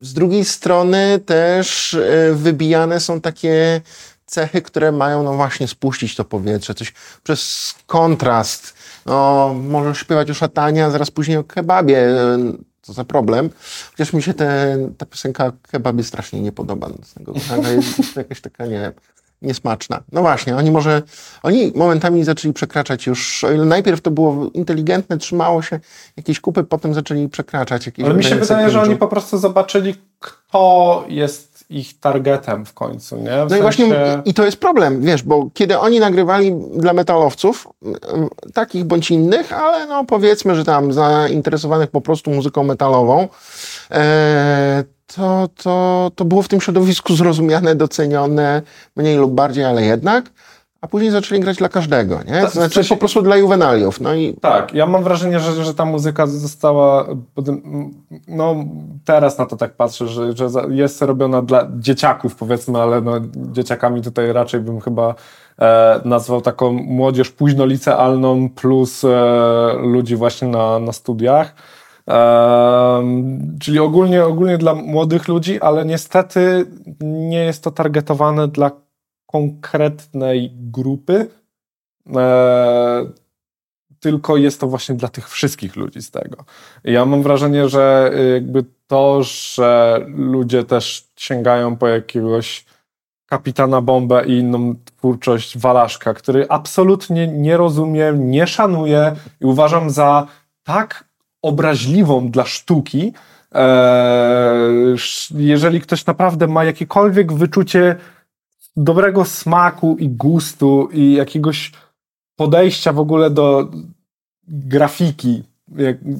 z 0.00 0.12
drugiej 0.12 0.44
strony 0.44 1.18
też 1.26 1.94
e, 1.94 2.34
wybijane 2.34 3.00
są 3.00 3.20
takie 3.20 3.80
cechy, 4.26 4.62
które 4.62 4.92
mają 4.92 5.22
no 5.22 5.34
właśnie 5.34 5.68
spuścić 5.68 6.16
to 6.16 6.24
powietrze, 6.24 6.74
coś 6.74 6.92
przez 7.22 7.74
kontrast. 7.86 8.74
No, 9.06 9.54
możesz 9.54 9.98
śpiewać 9.98 10.30
o 10.30 10.34
szatanie, 10.34 10.84
a 10.84 10.90
zaraz 10.90 11.10
później 11.10 11.36
o 11.36 11.44
kebabie. 11.44 12.08
Co 12.88 12.92
za 12.92 13.04
problem. 13.04 13.50
Chociaż 13.90 14.12
mi 14.12 14.22
się 14.22 14.34
te, 14.34 14.78
ta 14.98 15.06
piosenka 15.06 15.52
kebabie 15.70 16.04
strasznie 16.04 16.40
nie 16.40 16.52
podoba. 16.52 16.88
Z 17.04 17.14
tego 17.14 17.32
jest 17.68 18.16
jakaś 18.16 18.40
taka, 18.40 18.66
nie 18.66 18.92
niesmaczna. 19.42 20.00
No 20.12 20.20
właśnie, 20.20 20.56
oni 20.56 20.70
może, 20.70 21.02
oni 21.42 21.72
momentami 21.74 22.24
zaczęli 22.24 22.54
przekraczać 22.54 23.06
już, 23.06 23.44
o 23.44 23.52
ile 23.52 23.64
najpierw 23.64 24.00
to 24.00 24.10
było 24.10 24.50
inteligentne, 24.54 25.18
trzymało 25.18 25.62
się 25.62 25.80
jakieś 26.16 26.40
kupy, 26.40 26.64
potem 26.64 26.94
zaczęli 26.94 27.28
przekraczać 27.28 27.86
jakieś... 27.86 28.04
Ale 28.04 28.14
mi 28.14 28.24
się 28.24 28.36
wydaje, 28.36 28.70
że 28.70 28.82
oni 28.82 28.96
po 28.96 29.08
prostu 29.08 29.38
zobaczyli, 29.38 29.94
kto 30.20 31.04
jest 31.08 31.64
ich 31.70 32.00
targetem 32.00 32.66
w 32.66 32.74
końcu, 32.74 33.16
nie? 33.16 33.24
W 33.24 33.28
no 33.28 33.48
sensie... 33.48 33.58
i 33.58 33.62
właśnie 33.62 34.22
i 34.24 34.34
to 34.34 34.44
jest 34.44 34.56
problem, 34.56 35.02
wiesz, 35.02 35.22
bo 35.22 35.50
kiedy 35.54 35.78
oni 35.78 36.00
nagrywali 36.00 36.54
dla 36.76 36.92
metalowców, 36.92 37.68
takich 38.54 38.84
bądź 38.84 39.10
innych, 39.10 39.52
ale 39.52 39.86
no 39.86 40.04
powiedzmy, 40.04 40.54
że 40.54 40.64
tam 40.64 40.92
zainteresowanych 40.92 41.90
po 41.90 42.00
prostu 42.00 42.30
muzyką 42.30 42.64
metalową, 42.64 43.28
e, 43.90 44.84
to, 45.16 45.48
to, 45.62 46.10
to 46.14 46.24
było 46.24 46.42
w 46.42 46.48
tym 46.48 46.60
środowisku 46.60 47.14
zrozumiane, 47.14 47.74
docenione, 47.74 48.62
mniej 48.96 49.16
lub 49.16 49.32
bardziej, 49.32 49.64
ale 49.64 49.82
jednak 49.82 50.30
a 50.80 50.88
później 50.88 51.10
zaczęli 51.10 51.40
grać 51.40 51.56
dla 51.56 51.68
każdego, 51.68 52.20
nie? 52.26 52.40
To 52.40 52.50
znaczy 52.50 52.84
po 52.88 52.96
prostu 52.96 53.22
dla 53.22 53.36
juwenaliów. 53.36 54.00
No 54.00 54.14
i... 54.14 54.34
Tak, 54.34 54.74
ja 54.74 54.86
mam 54.86 55.04
wrażenie, 55.04 55.40
że, 55.40 55.64
że 55.64 55.74
ta 55.74 55.84
muzyka 55.84 56.26
została, 56.26 57.06
no 58.28 58.54
teraz 59.04 59.38
na 59.38 59.46
to 59.46 59.56
tak 59.56 59.72
patrzę, 59.72 60.08
że, 60.08 60.32
że 60.32 60.48
jest 60.68 61.02
robiona 61.02 61.42
dla 61.42 61.68
dzieciaków 61.78 62.36
powiedzmy, 62.36 62.78
ale 62.78 63.00
no, 63.00 63.12
dzieciakami 63.36 64.02
tutaj 64.02 64.32
raczej 64.32 64.60
bym 64.60 64.80
chyba 64.80 65.14
e, 65.58 66.00
nazwał 66.04 66.40
taką 66.40 66.72
młodzież 66.72 67.30
późno 67.30 67.66
licealną 67.66 68.48
plus 68.48 69.04
e, 69.04 69.08
ludzi 69.82 70.16
właśnie 70.16 70.48
na, 70.48 70.78
na 70.78 70.92
studiach. 70.92 71.54
Czyli 73.60 73.78
ogólnie, 73.78 74.24
ogólnie 74.24 74.58
dla 74.58 74.74
młodych 74.74 75.28
ludzi, 75.28 75.60
ale 75.60 75.84
niestety 75.84 76.66
nie 77.00 77.44
jest 77.44 77.64
to 77.64 77.70
targetowane 77.70 78.48
dla 78.48 78.70
konkretnej 79.26 80.52
grupy, 80.54 81.26
e, 82.16 83.06
tylko 84.00 84.36
jest 84.36 84.60
to 84.60 84.66
właśnie 84.66 84.94
dla 84.94 85.08
tych 85.08 85.28
wszystkich 85.28 85.76
ludzi 85.76 86.02
z 86.02 86.10
tego. 86.10 86.44
ja 86.84 87.04
mam 87.04 87.22
wrażenie, 87.22 87.68
że 87.68 88.10
e, 88.14 88.24
jakby 88.24 88.64
to, 88.86 89.22
że 89.22 90.00
ludzie 90.08 90.64
też 90.64 91.08
sięgają 91.16 91.76
po 91.76 91.88
jakiegoś 91.88 92.64
kapitana 93.26 93.80
Bombę 93.80 94.26
i 94.26 94.38
inną 94.38 94.74
twórczość 94.84 95.58
Walaszka, 95.58 96.14
który 96.14 96.46
absolutnie 96.48 97.28
nie 97.28 97.56
rozumiem, 97.56 98.30
nie 98.30 98.46
szanuję 98.46 99.16
i 99.40 99.44
uważam 99.44 99.90
za 99.90 100.26
tak 100.62 101.07
obraźliwą 101.42 102.30
dla 102.30 102.44
sztuki, 102.44 103.12
e, 103.54 104.96
jeżeli 105.34 105.80
ktoś 105.80 106.06
naprawdę 106.06 106.46
ma 106.46 106.64
jakiekolwiek 106.64 107.32
wyczucie 107.32 107.96
dobrego 108.76 109.24
smaku 109.24 109.96
i 109.98 110.08
gustu 110.08 110.88
i 110.92 111.12
jakiegoś 111.12 111.72
podejścia 112.36 112.92
w 112.92 112.98
ogóle 112.98 113.30
do 113.30 113.68
grafiki 114.48 115.42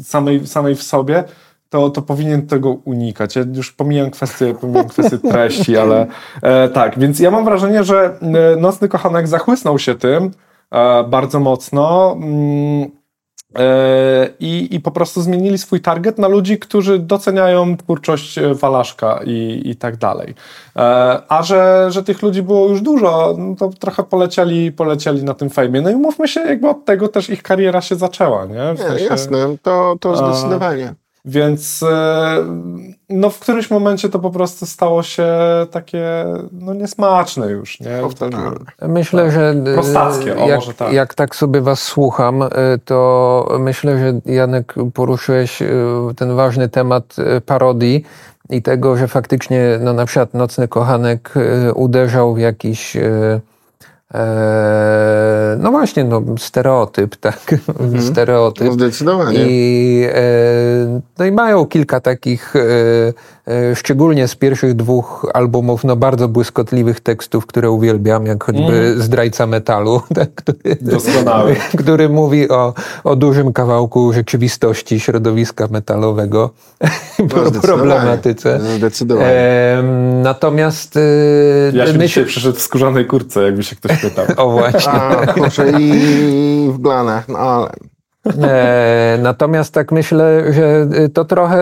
samej, 0.02 0.46
samej 0.46 0.74
w 0.74 0.82
sobie, 0.82 1.24
to, 1.68 1.90
to 1.90 2.02
powinien 2.02 2.46
tego 2.46 2.70
unikać. 2.70 3.36
Ja 3.36 3.42
już 3.54 3.72
pomijam 3.72 4.10
kwestię, 4.10 4.54
pomijam 4.54 4.88
kwestię 4.88 5.18
treści, 5.30 5.76
ale 5.76 6.06
e, 6.42 6.68
tak, 6.68 6.98
więc 6.98 7.20
ja 7.20 7.30
mam 7.30 7.44
wrażenie, 7.44 7.84
że 7.84 8.18
e, 8.20 8.56
Nocny 8.56 8.88
Kochanek 8.88 9.28
zachłysnął 9.28 9.78
się 9.78 9.94
tym 9.94 10.30
e, 10.70 11.04
bardzo 11.04 11.40
mocno. 11.40 12.12
Mm, 12.12 12.97
I, 14.40 14.68
I 14.74 14.80
po 14.80 14.90
prostu 14.90 15.22
zmienili 15.22 15.58
swój 15.58 15.80
target 15.80 16.18
na 16.18 16.28
ludzi, 16.28 16.58
którzy 16.58 16.98
doceniają 16.98 17.76
twórczość 17.76 18.38
e, 18.38 18.54
Walaszka 18.54 19.20
i, 19.26 19.62
i 19.64 19.76
tak 19.76 19.96
dalej. 19.96 20.34
E, 20.76 20.80
a 21.28 21.42
że, 21.42 21.86
że 21.90 22.02
tych 22.02 22.22
ludzi 22.22 22.42
było 22.42 22.68
już 22.68 22.80
dużo, 22.80 23.34
no 23.38 23.54
to 23.56 23.68
trochę 23.68 24.02
polecieli, 24.02 24.72
polecieli 24.72 25.24
na 25.24 25.34
tym 25.34 25.50
fejmie. 25.50 25.80
No 25.80 25.90
i 25.90 25.96
mówmy 25.96 26.28
się, 26.28 26.40
jakby 26.40 26.68
od 26.68 26.84
tego 26.84 27.08
też 27.08 27.30
ich 27.30 27.42
kariera 27.42 27.80
się 27.80 27.96
zaczęła, 27.96 28.46
nie? 28.46 28.74
W 28.74 28.78
sensie, 28.78 29.02
nie 29.02 29.08
jasne, 29.10 29.56
to, 29.62 29.96
to 30.00 30.16
zdecydowanie. 30.16 30.94
Więc 31.28 31.82
e, 31.82 32.36
no, 33.08 33.30
w 33.30 33.38
którymś 33.38 33.70
momencie 33.70 34.08
to 34.08 34.18
po 34.18 34.30
prostu 34.30 34.66
stało 34.66 35.02
się 35.02 35.26
takie 35.70 36.24
no, 36.52 36.74
niesmaczne 36.74 37.50
już. 37.50 37.80
Nie? 37.80 38.02
Myślę, 38.82 39.30
że 39.30 39.50
e, 39.50 39.74
Prostackie, 39.74 40.36
o, 40.36 40.48
jak, 40.48 40.58
może 40.58 40.74
tak. 40.74 40.92
jak 40.92 41.14
tak 41.14 41.36
sobie 41.36 41.60
was 41.60 41.82
słucham, 41.82 42.42
e, 42.42 42.48
to 42.84 43.56
myślę, 43.58 43.98
że 43.98 44.32
Janek 44.32 44.74
poruszyłeś 44.94 45.62
ten 46.16 46.36
ważny 46.36 46.68
temat 46.68 47.16
parodii 47.46 48.04
i 48.50 48.62
tego, 48.62 48.96
że 48.96 49.08
faktycznie 49.08 49.78
no, 49.80 49.92
na 49.92 50.06
przykład 50.06 50.34
Nocny 50.34 50.68
Kochanek 50.68 51.34
uderzał 51.74 52.34
w 52.34 52.38
jakiś 52.38 52.96
E, 54.14 55.56
no 55.58 55.70
właśnie, 55.70 56.04
no, 56.04 56.22
stereotyp, 56.38 57.16
tak? 57.26 57.54
Mhm. 57.80 58.02
stereotyp. 58.02 58.66
No 58.66 58.72
zdecydowanie. 58.72 59.38
I, 59.48 60.04
e, 60.12 61.00
no 61.18 61.24
i 61.24 61.32
mają 61.32 61.66
kilka 61.66 62.00
takich 62.00 62.56
e, 62.56 63.38
E, 63.48 63.76
szczególnie 63.76 64.28
z 64.28 64.34
pierwszych 64.34 64.74
dwóch 64.74 65.26
albumów, 65.34 65.84
no 65.84 65.96
bardzo 65.96 66.28
błyskotliwych 66.28 67.00
tekstów, 67.00 67.46
które 67.46 67.70
uwielbiam, 67.70 68.26
jak 68.26 68.44
choćby 68.44 68.62
mm. 68.62 69.02
Zdrajca 69.02 69.46
Metalu, 69.46 70.02
tak, 70.14 70.34
który, 70.34 70.76
Doskonały. 70.80 71.56
który 71.82 72.08
mówi 72.08 72.48
o, 72.48 72.74
o 73.04 73.16
dużym 73.16 73.52
kawałku 73.52 74.12
rzeczywistości 74.12 75.00
środowiska 75.00 75.68
metalowego, 75.70 76.50
no, 77.18 77.60
problematyce. 77.62 78.60
Zdecydowanie. 78.76 79.30
E, 79.30 80.17
natomiast... 80.22 80.96
E, 80.96 81.00
ja 81.72 81.86
się 81.86 81.92
myśl... 81.92 82.24
przyszedł 82.26 82.56
w 82.56 82.62
skórzanej 82.62 83.06
kurtce, 83.06 83.42
jakby 83.42 83.62
się 83.62 83.76
ktoś 83.76 84.00
pytał. 84.00 84.26
o 84.46 84.50
właśnie. 84.50 84.92
A, 84.92 85.26
kurczę, 85.26 85.72
i 85.80 86.70
w 86.72 86.78
glanach, 86.78 87.28
no 87.28 87.38
ale... 87.38 87.70
E, 88.42 89.18
natomiast 89.22 89.74
tak 89.74 89.92
myślę, 89.92 90.52
że 90.52 90.88
y, 91.04 91.08
to 91.08 91.24
trochę 91.24 91.58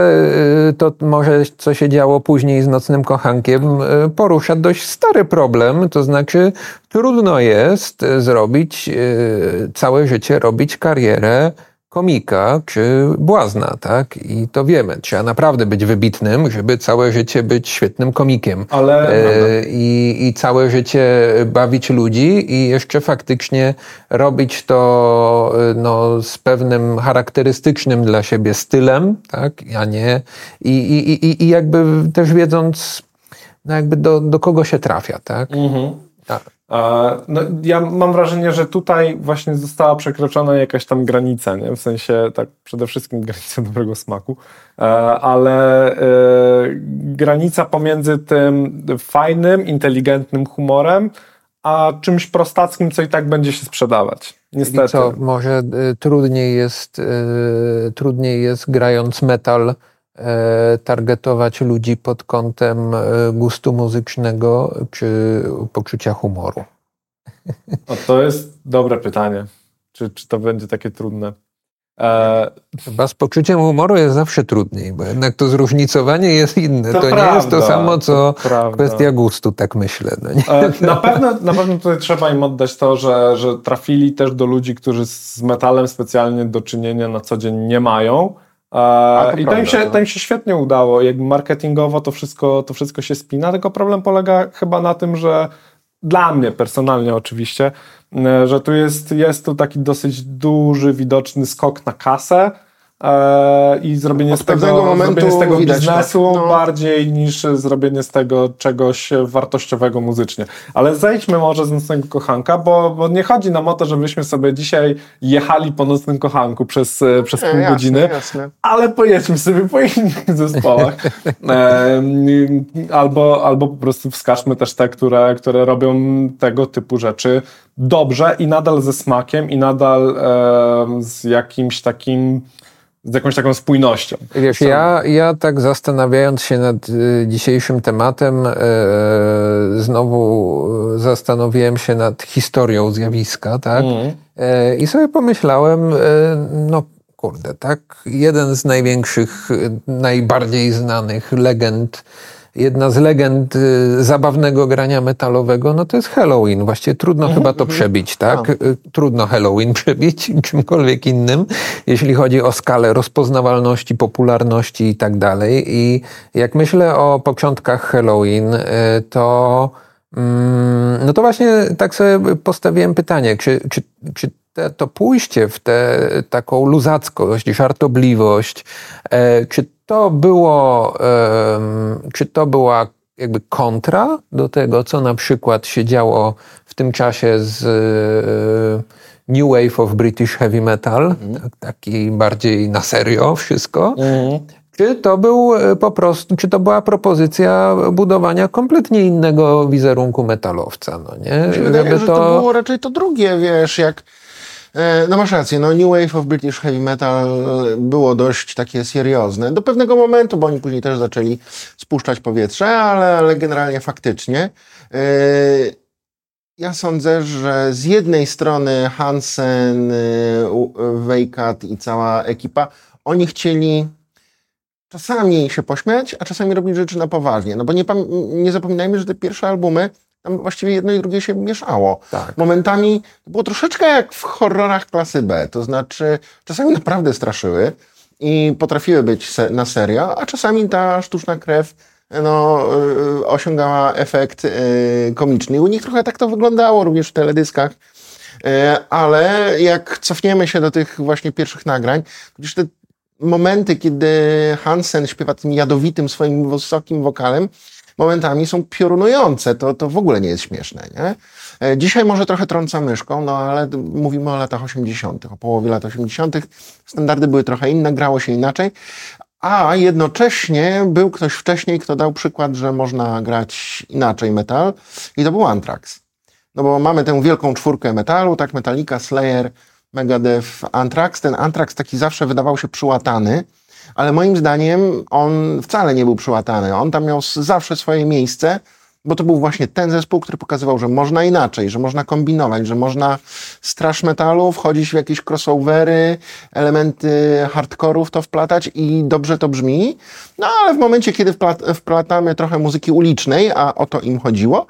y, 0.68 0.72
to 0.72 0.92
może 1.00 1.42
co 1.58 1.74
się 1.74 1.88
działo 1.88 2.20
później 2.20 2.62
z 2.62 2.68
Nocnym 2.68 3.04
Kochankiem 3.04 3.80
y, 3.80 4.10
porusza 4.16 4.56
dość 4.56 4.82
stary 4.82 5.24
problem, 5.24 5.88
to 5.88 6.02
znaczy 6.02 6.52
trudno 6.88 7.40
jest 7.40 8.04
zrobić 8.18 8.90
całe 9.74 10.06
życie, 10.06 10.38
robić 10.38 10.76
karierę 10.76 11.52
komika 11.96 12.60
czy 12.66 13.08
błazna, 13.18 13.76
tak? 13.80 14.16
I 14.16 14.48
to 14.48 14.64
wiemy. 14.64 14.96
Trzeba 14.96 15.22
naprawdę 15.22 15.66
być 15.66 15.84
wybitnym, 15.84 16.50
żeby 16.50 16.78
całe 16.78 17.12
życie 17.12 17.42
być 17.42 17.68
świetnym 17.68 18.12
komikiem. 18.12 18.64
Ale... 18.70 19.08
E, 19.08 19.64
i, 19.68 20.16
I 20.26 20.34
całe 20.34 20.70
życie 20.70 21.32
bawić 21.46 21.90
ludzi 21.90 22.52
i 22.52 22.68
jeszcze 22.68 23.00
faktycznie 23.00 23.74
robić 24.10 24.62
to 24.62 25.52
e, 25.70 25.74
no, 25.74 26.22
z 26.22 26.38
pewnym 26.38 26.98
charakterystycznym 26.98 28.04
dla 28.04 28.22
siebie 28.22 28.54
stylem, 28.54 29.16
tak? 29.30 29.52
A 29.78 29.84
nie... 29.84 30.20
I, 30.60 30.70
i, 30.70 31.26
i, 31.26 31.44
i 31.44 31.48
jakby 31.48 31.84
też 32.14 32.32
wiedząc, 32.32 33.02
no 33.64 33.74
jakby 33.74 33.96
do, 33.96 34.20
do 34.20 34.40
kogo 34.40 34.64
się 34.64 34.78
trafia, 34.78 35.18
tak? 35.24 35.52
Mhm. 35.52 36.05
Tak. 36.26 36.56
No, 37.28 37.40
ja 37.62 37.80
mam 37.80 38.12
wrażenie, 38.12 38.52
że 38.52 38.66
tutaj 38.66 39.16
właśnie 39.20 39.54
została 39.54 39.96
przekroczona 39.96 40.56
jakaś 40.56 40.86
tam 40.86 41.04
granica, 41.04 41.56
nie? 41.56 41.76
w 41.76 41.80
sensie 41.80 42.30
tak 42.34 42.48
przede 42.64 42.86
wszystkim 42.86 43.20
granica 43.20 43.62
dobrego 43.72 43.94
smaku, 43.94 44.36
e, 44.78 44.82
ale 45.20 45.92
e, 45.92 45.98
granica 46.98 47.64
pomiędzy 47.64 48.18
tym 48.18 48.82
fajnym, 48.98 49.66
inteligentnym 49.66 50.46
humorem, 50.46 51.10
a 51.66 51.92
czymś 52.00 52.26
prostackim, 52.26 52.90
co 52.90 53.02
i 53.02 53.08
tak 53.08 53.28
będzie 53.28 53.52
się 53.52 53.66
sprzedawać. 53.66 54.34
Niestety. 54.52 54.88
co, 54.88 55.12
może 55.16 55.62
y, 55.92 55.96
trudniej 55.96 56.56
jest, 56.56 56.98
y, 56.98 57.92
trudniej 57.94 58.42
jest 58.42 58.70
grając 58.70 59.22
metal 59.22 59.74
targetować 60.84 61.60
ludzi 61.60 61.96
pod 61.96 62.24
kątem 62.24 62.78
gustu 63.32 63.72
muzycznego 63.72 64.74
czy 64.90 65.42
poczucia 65.72 66.12
humoru? 66.12 66.64
O, 67.86 67.96
to 68.06 68.22
jest 68.22 68.58
dobre 68.64 68.98
pytanie. 68.98 69.44
Czy, 69.92 70.10
czy 70.10 70.28
to 70.28 70.38
będzie 70.38 70.68
takie 70.68 70.90
trudne? 70.90 71.32
E... 72.00 72.50
Chyba 72.84 73.08
z 73.08 73.14
poczuciem 73.14 73.58
humoru 73.58 73.96
jest 73.96 74.14
zawsze 74.14 74.44
trudniej, 74.44 74.92
bo 74.92 75.04
jednak 75.04 75.34
to 75.34 75.48
zróżnicowanie 75.48 76.28
jest 76.34 76.58
inne. 76.58 76.92
To, 76.92 77.00
to 77.00 77.06
prawda, 77.06 77.30
nie 77.30 77.36
jest 77.36 77.50
to 77.50 77.62
samo, 77.62 77.98
co 77.98 78.34
to 78.42 78.70
kwestia 78.72 79.12
gustu, 79.12 79.52
tak 79.52 79.74
myślę. 79.74 80.16
No 80.22 80.30
e, 80.54 80.72
na, 80.80 80.96
pewno, 80.96 81.34
na 81.40 81.54
pewno 81.54 81.76
tutaj 81.76 81.98
trzeba 81.98 82.30
im 82.30 82.42
oddać 82.42 82.76
to, 82.76 82.96
że, 82.96 83.36
że 83.36 83.58
trafili 83.58 84.12
też 84.12 84.34
do 84.34 84.46
ludzi, 84.46 84.74
którzy 84.74 85.06
z 85.06 85.42
metalem 85.42 85.88
specjalnie 85.88 86.44
do 86.44 86.60
czynienia 86.60 87.08
na 87.08 87.20
co 87.20 87.36
dzień 87.36 87.56
nie 87.56 87.80
mają. 87.80 88.34
E, 88.74 89.40
I 89.40 89.44
to, 89.44 89.58
im 89.58 89.66
się, 89.66 89.78
no. 89.84 89.90
to 89.90 89.98
im 89.98 90.06
się 90.06 90.20
świetnie 90.20 90.56
udało. 90.56 91.02
Jakby 91.02 91.24
marketingowo 91.24 92.00
to 92.00 92.12
wszystko, 92.12 92.62
to 92.62 92.74
wszystko 92.74 93.02
się 93.02 93.14
spina, 93.14 93.52
tylko 93.52 93.70
problem 93.70 94.02
polega 94.02 94.50
chyba 94.52 94.80
na 94.80 94.94
tym, 94.94 95.16
że 95.16 95.48
dla 96.02 96.34
mnie 96.34 96.52
personalnie 96.52 97.14
oczywiście, 97.14 97.72
e, 98.16 98.46
że 98.46 98.60
tu 98.60 98.72
jest, 98.72 99.12
jest 99.12 99.44
tu 99.44 99.54
taki 99.54 99.78
dosyć 99.78 100.22
duży, 100.22 100.92
widoczny 100.92 101.46
skok 101.46 101.86
na 101.86 101.92
kasę, 101.92 102.50
i 103.82 103.96
zrobienie 103.96 104.36
z 104.36 104.44
tego, 104.44 104.96
zrobienie 104.96 105.30
z 105.30 105.38
tego 105.38 105.56
biznesu 105.56 106.32
tak. 106.32 106.42
no. 106.42 106.48
bardziej 106.48 107.12
niż 107.12 107.42
zrobienie 107.54 108.02
z 108.02 108.08
tego 108.08 108.48
czegoś 108.58 109.10
wartościowego 109.24 110.00
muzycznie. 110.00 110.46
Ale 110.74 110.96
zejdźmy 110.96 111.38
może 111.38 111.66
z 111.66 111.72
Nocnego 111.72 112.08
Kochanka, 112.08 112.58
bo, 112.58 112.90
bo 112.90 113.08
nie 113.08 113.22
chodzi 113.22 113.50
nam 113.50 113.68
o 113.68 113.74
to, 113.74 113.84
żebyśmy 113.84 114.24
sobie 114.24 114.54
dzisiaj 114.54 114.96
jechali 115.22 115.72
po 115.72 115.84
Nocnym 115.84 116.18
Kochanku 116.18 116.66
przez, 116.66 117.02
e, 117.02 117.22
przez 117.22 117.40
pół 117.40 117.48
jasne, 117.48 117.70
godziny, 117.70 118.08
jasne. 118.12 118.50
ale 118.62 118.88
pojedźmy 118.88 119.38
sobie 119.38 119.68
po 119.68 119.80
innych 119.80 120.24
zespołach. 120.48 120.96
E, 121.48 122.02
albo, 122.92 123.44
albo 123.44 123.68
po 123.68 123.76
prostu 123.76 124.10
wskażmy 124.10 124.56
też 124.56 124.74
te, 124.74 124.88
które, 124.88 125.34
które 125.38 125.64
robią 125.64 125.94
tego 126.38 126.66
typu 126.66 126.98
rzeczy 126.98 127.42
dobrze 127.78 128.36
i 128.38 128.46
nadal 128.46 128.82
ze 128.82 128.92
smakiem 128.92 129.50
i 129.50 129.58
nadal 129.58 130.16
e, 130.18 131.02
z 131.02 131.24
jakimś 131.24 131.82
takim 131.82 132.40
z 133.06 133.14
jakąś 133.14 133.34
taką 133.34 133.54
spójnością. 133.54 134.16
Wiesz, 134.34 134.60
ja, 134.60 135.02
ja 135.04 135.34
tak 135.34 135.60
zastanawiając 135.60 136.42
się 136.42 136.58
nad 136.58 136.88
y, 136.88 137.24
dzisiejszym 137.28 137.80
tematem, 137.80 138.46
y, 138.46 138.52
znowu 139.82 140.68
zastanowiłem 140.96 141.76
się 141.76 141.94
nad 141.94 142.22
historią 142.22 142.90
zjawiska, 142.90 143.58
tak? 143.58 143.84
Mm. 143.84 144.12
I 144.78 144.86
sobie 144.86 145.08
pomyślałem, 145.08 145.94
no 146.52 146.82
kurde, 147.16 147.54
tak? 147.54 147.80
Jeden 148.06 148.56
z 148.56 148.64
największych, 148.64 149.48
najbardziej 149.86 150.72
znanych 150.72 151.32
legend 151.32 152.04
jedna 152.56 152.90
z 152.90 152.96
legend 152.96 153.56
y, 153.56 154.04
zabawnego 154.04 154.66
grania 154.66 155.00
metalowego, 155.00 155.74
no 155.74 155.84
to 155.84 155.96
jest 155.96 156.08
Halloween. 156.08 156.64
Właściwie 156.64 156.94
trudno 156.94 157.26
mhm, 157.26 157.40
chyba 157.40 157.52
to 157.52 157.64
mhm. 157.64 157.78
przebić, 157.78 158.16
tak? 158.16 158.46
tak? 158.46 158.58
Trudno 158.92 159.26
Halloween 159.26 159.72
przebić 159.82 160.32
czymkolwiek 160.42 161.06
innym, 161.06 161.46
jeśli 161.86 162.14
chodzi 162.14 162.42
o 162.42 162.52
skalę 162.52 162.92
rozpoznawalności, 162.92 163.94
popularności 163.94 164.84
i 164.84 164.96
tak 164.96 165.18
dalej. 165.18 165.64
I 165.66 166.00
jak 166.34 166.54
myślę 166.54 166.94
o 166.94 167.20
początkach 167.20 167.82
Halloween, 167.82 168.54
y, 168.54 168.60
to 169.10 169.70
mm, 170.16 171.06
no 171.06 171.12
to 171.12 171.22
właśnie 171.22 171.48
tak 171.78 171.94
sobie 171.94 172.36
postawiłem 172.36 172.94
pytanie, 172.94 173.36
czy, 173.36 173.60
czy, 173.70 173.82
czy 174.14 174.30
te, 174.56 174.70
to 174.70 174.86
pójście 174.86 175.48
w 175.48 175.60
tę 175.60 176.08
taką 176.30 176.66
luzackość, 176.66 177.46
żartobliwość, 177.46 178.64
e, 179.10 179.46
czy 179.46 179.75
to 179.86 180.10
było, 180.10 180.94
czy 182.12 182.26
to 182.26 182.46
była 182.46 182.86
jakby 183.18 183.40
kontra 183.48 184.18
do 184.32 184.48
tego, 184.48 184.84
co 184.84 185.00
na 185.00 185.14
przykład 185.14 185.66
się 185.66 185.84
działo 185.84 186.34
w 186.64 186.74
tym 186.74 186.92
czasie 186.92 187.38
z 187.38 187.64
e, 187.64 188.82
New 189.28 189.50
Wave 189.50 189.80
of 189.80 189.94
British 189.94 190.36
Heavy 190.36 190.60
Metal, 190.60 191.14
mm. 191.22 191.40
tak, 191.40 191.56
taki 191.60 192.10
bardziej 192.10 192.70
na 192.70 192.80
serio 192.80 193.36
wszystko. 193.36 193.94
Mm. 193.98 194.40
Czy 194.76 194.94
to 194.94 195.18
był 195.18 195.54
e, 195.54 195.76
po 195.76 195.90
prostu, 195.90 196.36
czy 196.36 196.48
to 196.48 196.60
była 196.60 196.82
propozycja 196.82 197.76
budowania 197.92 198.48
kompletnie 198.48 199.06
innego 199.06 199.68
wizerunku 199.68 200.24
metalowca, 200.24 200.98
no 200.98 201.16
nie? 201.16 201.62
Wydaje, 201.62 201.84
Żeby 201.84 201.98
że 201.98 202.06
to... 202.06 202.16
to 202.16 202.38
było 202.38 202.52
raczej 202.52 202.78
to 202.78 202.90
drugie, 202.90 203.38
wiesz, 203.38 203.78
jak 203.78 204.02
no 205.08 205.16
masz 205.16 205.32
rację, 205.32 205.58
no 205.58 205.74
New 205.74 205.88
Wave 205.88 206.16
of 206.16 206.26
British 206.26 206.60
Heavy 206.60 206.78
Metal 206.78 207.28
było 207.78 208.14
dość 208.14 208.54
takie 208.54 208.84
seriozne. 208.84 209.52
Do 209.52 209.62
pewnego 209.62 209.96
momentu, 209.96 210.36
bo 210.36 210.46
oni 210.46 210.60
później 210.60 210.82
też 210.82 210.98
zaczęli 210.98 211.38
spuszczać 211.76 212.20
powietrze, 212.20 212.66
ale, 212.66 213.18
ale 213.18 213.36
generalnie 213.36 213.80
faktycznie. 213.80 214.50
E, 214.94 215.00
ja 216.58 216.74
sądzę, 216.74 217.22
że 217.22 217.74
z 217.74 217.84
jednej 217.84 218.26
strony 218.26 218.90
Hansen, 218.96 219.92
Weikat 221.06 221.64
i 221.64 221.76
cała 221.78 222.22
ekipa, 222.22 222.68
oni 223.04 223.26
chcieli 223.26 223.88
czasami 224.88 225.50
się 225.50 225.62
pośmiać, 225.62 226.16
a 226.18 226.24
czasami 226.24 226.54
robić 226.54 226.76
rzeczy 226.76 226.98
na 226.98 227.06
poważnie. 227.06 227.56
No 227.56 227.64
bo 227.64 227.72
nie, 227.72 227.84
nie 228.32 228.52
zapominajmy, 228.52 228.98
że 228.98 229.04
te 229.04 229.14
pierwsze 229.14 229.48
albumy 229.48 229.90
tam 230.26 230.38
właściwie 230.38 230.72
jedno 230.72 230.92
i 230.92 231.00
drugie 231.00 231.20
się 231.20 231.34
mieszało. 231.34 232.00
Tak. 232.10 232.36
Momentami 232.36 233.02
było 233.26 233.44
troszeczkę 233.44 233.86
jak 233.86 234.12
w 234.12 234.22
horrorach 234.22 234.86
klasy 234.86 235.22
B, 235.22 235.48
to 235.50 235.64
znaczy 235.64 236.18
czasami 236.44 236.72
naprawdę 236.72 237.14
straszyły 237.14 237.72
i 238.20 238.56
potrafiły 238.58 239.02
być 239.02 239.30
se 239.30 239.50
na 239.50 239.64
serio, 239.64 240.18
a 240.18 240.26
czasami 240.26 240.68
ta 240.68 241.02
sztuczna 241.02 241.36
krew 241.36 241.74
no, 242.22 242.66
y, 243.20 243.26
osiągała 243.26 243.94
efekt 243.94 244.44
y, 244.44 244.50
komiczny. 245.14 245.62
U 245.62 245.66
nich 245.66 245.82
trochę 245.82 246.04
tak 246.04 246.18
to 246.18 246.28
wyglądało 246.28 246.84
również 246.84 247.08
w 247.08 247.12
teledyskach. 247.12 247.72
Y, 247.72 248.48
ale 248.90 249.52
jak 249.60 249.98
cofniemy 249.98 250.48
się 250.48 250.60
do 250.60 250.70
tych 250.70 250.94
właśnie 250.98 251.32
pierwszych 251.32 251.66
nagrań, 251.66 252.02
to 252.02 252.42
już 252.42 252.54
te 252.54 252.64
momenty, 253.20 253.76
kiedy 253.76 254.08
Hansen 254.64 255.06
śpiewa 255.06 255.34
tym 255.34 255.52
jadowitym 255.52 256.08
swoim 256.08 256.50
wysokim 256.50 257.02
wokalem, 257.02 257.48
momentami 257.98 258.46
są 258.46 258.64
piorunujące. 258.64 259.54
To, 259.54 259.74
to 259.74 259.88
w 259.88 259.96
ogóle 259.96 260.20
nie 260.20 260.28
jest 260.28 260.42
śmieszne. 260.42 260.88
Nie? 260.94 261.14
E, 261.68 261.78
dzisiaj 261.78 262.04
może 262.04 262.26
trochę 262.26 262.46
trąca 262.46 262.80
myszką, 262.80 263.24
no 263.24 263.38
ale 263.38 263.68
mówimy 263.76 264.30
o 264.30 264.36
latach 264.36 264.64
80., 264.64 265.26
o 265.26 265.36
połowie 265.36 265.70
lat 265.70 265.84
80. 265.84 266.36
Standardy 266.86 267.28
były 267.28 267.44
trochę 267.44 267.70
inne, 267.70 267.92
grało 267.92 268.20
się 268.20 268.32
inaczej. 268.32 268.70
A 269.40 269.76
jednocześnie 269.76 270.84
był 270.86 271.10
ktoś 271.10 271.32
wcześniej, 271.32 271.78
kto 271.78 271.96
dał 271.96 272.12
przykład, 272.12 272.54
że 272.54 272.72
można 272.72 273.22
grać 273.22 273.86
inaczej 273.88 274.30
metal 274.30 274.72
i 275.16 275.24
to 275.24 275.32
był 275.32 275.46
Anthrax. 275.46 276.00
No 276.54 276.62
bo 276.62 276.78
mamy 276.78 277.04
tę 277.04 277.22
wielką 277.22 277.54
czwórkę 277.54 277.92
metalu, 277.92 278.36
tak, 278.36 278.54
Metallica, 278.54 278.98
Slayer, 278.98 279.50
Megadeth, 279.92 280.48
Anthrax. 280.72 281.20
Ten 281.20 281.34
Anthrax 281.34 281.74
taki 281.74 281.98
zawsze 281.98 282.26
wydawał 282.26 282.58
się 282.58 282.68
przyłatany, 282.68 283.44
ale 283.94 284.12
moim 284.12 284.36
zdaniem 284.36 285.04
on 285.10 285.62
wcale 285.62 285.94
nie 285.94 286.04
był 286.04 286.16
przyłatany. 286.16 286.74
On 286.74 286.90
tam 286.90 287.04
miał 287.04 287.20
zawsze 287.34 287.76
swoje 287.76 288.04
miejsce, 288.04 288.60
bo 289.06 289.14
to 289.14 289.24
był 289.24 289.38
właśnie 289.38 289.68
ten 289.68 289.90
zespół, 289.90 290.20
który 290.20 290.38
pokazywał, 290.38 290.78
że 290.78 290.88
można 290.88 291.24
inaczej, 291.24 291.70
że 291.70 291.78
można 291.78 292.04
kombinować, 292.04 292.66
że 292.66 292.74
można 292.74 293.18
strasz 293.60 294.02
metalu 294.02 294.52
wchodzić 294.52 294.90
w 294.90 294.92
jakieś 294.92 295.22
crossovery, 295.30 296.18
elementy 296.52 297.10
hardcore'u 297.54 298.04
w 298.04 298.10
to 298.10 298.22
wplatać 298.22 298.70
i 298.74 299.02
dobrze 299.04 299.38
to 299.38 299.48
brzmi. 299.48 299.98
No 300.38 300.46
ale 300.60 300.74
w 300.74 300.78
momencie, 300.78 301.12
kiedy 301.12 301.34
wplatamy 301.74 302.34
trochę 302.34 302.58
muzyki 302.58 302.92
ulicznej, 302.92 303.50
a 303.50 303.74
o 303.74 303.86
to 303.86 304.00
im 304.00 304.20
chodziło, 304.20 304.66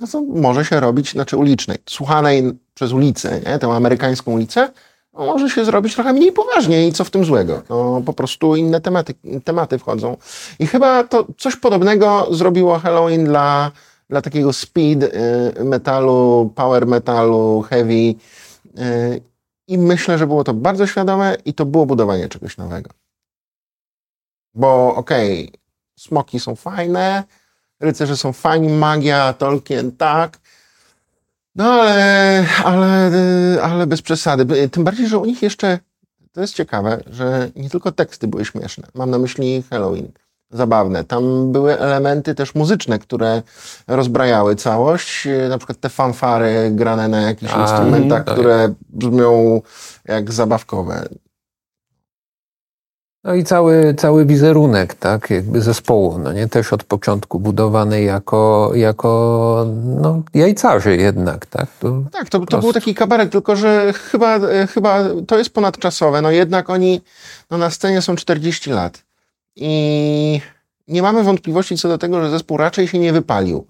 no 0.00 0.06
to 0.06 0.22
może 0.22 0.64
się 0.64 0.80
robić, 0.80 1.12
znaczy 1.12 1.36
ulicznej, 1.36 1.78
słuchanej 1.88 2.52
przez 2.74 2.92
ulicę, 2.92 3.40
nie? 3.46 3.58
tę 3.58 3.66
amerykańską 3.66 4.32
ulicę, 4.32 4.70
no, 5.14 5.26
może 5.26 5.50
się 5.50 5.64
zrobić 5.64 5.94
trochę 5.94 6.12
mniej 6.12 6.32
poważnie 6.32 6.88
i 6.88 6.92
co 6.92 7.04
w 7.04 7.10
tym 7.10 7.24
złego. 7.24 7.62
No, 7.68 8.02
po 8.06 8.12
prostu 8.12 8.56
inne 8.56 8.80
tematy, 8.80 9.14
tematy 9.44 9.78
wchodzą. 9.78 10.16
I 10.58 10.66
chyba 10.66 11.04
to 11.04 11.26
coś 11.38 11.56
podobnego 11.56 12.28
zrobiło 12.30 12.78
Halloween 12.78 13.24
dla, 13.24 13.70
dla 14.10 14.22
takiego 14.22 14.52
speed 14.52 15.02
y, 15.02 15.64
metalu, 15.64 16.52
power 16.54 16.86
metalu, 16.86 17.64
heavy. 17.70 17.92
Y, 17.92 18.14
I 19.68 19.78
myślę, 19.78 20.18
że 20.18 20.26
było 20.26 20.44
to 20.44 20.54
bardzo 20.54 20.86
świadome 20.86 21.36
i 21.44 21.54
to 21.54 21.64
było 21.64 21.86
budowanie 21.86 22.28
czegoś 22.28 22.56
nowego. 22.56 22.90
Bo 24.54 24.94
okej, 24.94 25.48
okay, 25.48 25.60
smoki 25.98 26.40
są 26.40 26.56
fajne, 26.56 27.24
rycerze 27.80 28.16
są 28.16 28.32
fajni, 28.32 28.68
magia, 28.68 29.32
Tolkien 29.32 29.92
tak, 29.92 30.38
No 31.56 31.64
ale, 31.64 32.46
ale, 32.64 33.10
ale 33.62 33.86
bez 33.86 34.02
przesady. 34.02 34.68
Tym 34.68 34.84
bardziej, 34.84 35.08
że 35.08 35.18
u 35.18 35.24
nich 35.24 35.42
jeszcze, 35.42 35.78
to 36.32 36.40
jest 36.40 36.54
ciekawe, 36.54 37.00
że 37.06 37.50
nie 37.56 37.70
tylko 37.70 37.92
teksty 37.92 38.28
były 38.28 38.44
śmieszne. 38.44 38.88
Mam 38.94 39.10
na 39.10 39.18
myśli 39.18 39.64
Halloween. 39.70 40.08
Zabawne. 40.50 41.04
Tam 41.04 41.52
były 41.52 41.78
elementy 41.78 42.34
też 42.34 42.54
muzyczne, 42.54 42.98
które 42.98 43.42
rozbrajały 43.86 44.56
całość. 44.56 45.28
Na 45.48 45.58
przykład 45.58 45.80
te 45.80 45.88
fanfary 45.88 46.70
grane 46.70 47.08
na 47.08 47.20
jakichś 47.20 47.52
A, 47.54 47.62
instrumentach, 47.62 48.24
tak. 48.24 48.34
które 48.34 48.74
brzmią 48.88 49.62
jak 50.04 50.32
zabawkowe. 50.32 51.08
No 53.24 53.34
i 53.34 53.44
cały, 53.44 53.94
cały 53.94 54.26
wizerunek, 54.26 54.94
tak, 54.94 55.30
jakby 55.30 55.60
zespołu, 55.60 56.18
no 56.18 56.32
nie, 56.32 56.48
też 56.48 56.72
od 56.72 56.84
początku 56.84 57.40
budowany 57.40 58.02
jako, 58.02 58.70
jako 58.74 59.66
no, 59.84 60.22
jajcarzy 60.34 60.96
jednak, 60.96 61.46
tak. 61.46 61.66
To 61.80 62.02
tak, 62.12 62.28
to, 62.28 62.40
to 62.40 62.58
był 62.58 62.72
taki 62.72 62.94
kabaret, 62.94 63.32
tylko 63.32 63.56
że 63.56 63.92
chyba, 63.92 64.38
chyba 64.74 65.04
to 65.26 65.38
jest 65.38 65.50
ponadczasowe, 65.50 66.22
no 66.22 66.30
jednak 66.30 66.70
oni 66.70 67.00
no, 67.50 67.58
na 67.58 67.70
scenie 67.70 68.02
są 68.02 68.16
40 68.16 68.70
lat 68.70 69.04
i 69.56 70.40
nie 70.88 71.02
mamy 71.02 71.22
wątpliwości 71.22 71.76
co 71.76 71.88
do 71.88 71.98
tego, 71.98 72.22
że 72.22 72.30
zespół 72.30 72.56
raczej 72.56 72.88
się 72.88 72.98
nie 72.98 73.12
wypalił. 73.12 73.66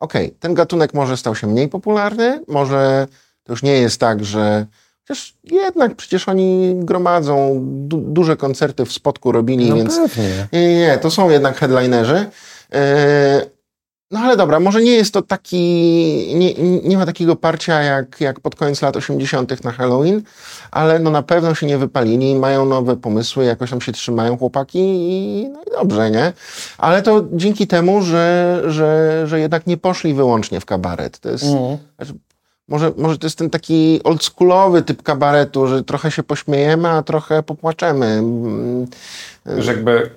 Okej, 0.00 0.26
okay, 0.26 0.38
ten 0.40 0.54
gatunek 0.54 0.94
może 0.94 1.16
stał 1.16 1.34
się 1.34 1.46
mniej 1.46 1.68
popularny, 1.68 2.44
może 2.48 3.06
to 3.42 3.52
już 3.52 3.62
nie 3.62 3.72
jest 3.72 4.00
tak, 4.00 4.24
że 4.24 4.66
Chociaż 5.10 5.34
jednak 5.44 5.94
przecież 5.94 6.28
oni 6.28 6.74
gromadzą 6.76 7.60
du 7.62 8.00
duże 8.00 8.36
koncerty 8.36 8.84
w 8.84 8.92
spotku 8.92 9.32
robili, 9.32 9.68
no 9.68 9.76
więc. 9.76 9.96
Pewnie. 9.98 10.46
Nie, 10.52 10.78
nie, 10.78 10.98
to 10.98 11.10
są 11.10 11.30
jednak 11.30 11.56
headlinerzy. 11.56 12.26
E, 12.74 13.46
no 14.10 14.20
ale 14.20 14.36
dobra, 14.36 14.60
może 14.60 14.82
nie 14.82 14.92
jest 14.92 15.14
to 15.14 15.22
taki, 15.22 15.56
nie, 16.34 16.54
nie 16.82 16.96
ma 16.96 17.06
takiego 17.06 17.36
parcia 17.36 17.82
jak, 17.82 18.20
jak 18.20 18.40
pod 18.40 18.56
koniec 18.56 18.82
lat 18.82 18.96
80. 18.96 19.64
na 19.64 19.72
Halloween, 19.72 20.22
ale 20.70 20.98
no 20.98 21.10
na 21.10 21.22
pewno 21.22 21.54
się 21.54 21.66
nie 21.66 21.78
wypalili, 21.78 22.34
mają 22.34 22.64
nowe 22.64 22.96
pomysły, 22.96 23.44
jakoś 23.44 23.70
tam 23.70 23.80
się 23.80 23.92
trzymają 23.92 24.38
chłopaki 24.38 24.78
i, 24.78 25.48
no 25.52 25.62
i 25.62 25.70
dobrze, 25.70 26.10
nie? 26.10 26.32
Ale 26.78 27.02
to 27.02 27.24
dzięki 27.32 27.66
temu, 27.66 28.02
że, 28.02 28.62
że, 28.66 29.22
że 29.26 29.40
jednak 29.40 29.66
nie 29.66 29.76
poszli 29.76 30.14
wyłącznie 30.14 30.60
w 30.60 30.66
kabaret. 30.66 31.18
To 31.18 31.30
jest, 31.30 31.44
mm. 31.44 31.78
Może, 32.70 32.92
może 32.96 33.18
to 33.18 33.26
jest 33.26 33.38
ten 33.38 33.50
taki 33.50 34.00
oldschoolowy 34.04 34.82
typ 34.82 35.02
kabaretu, 35.02 35.66
że 35.66 35.84
trochę 35.84 36.10
się 36.10 36.22
pośmiejemy, 36.22 36.88
a 36.88 37.02
trochę 37.02 37.42
popłaczemy. 37.42 38.22
Że 39.58 39.72
jakby 39.72 40.10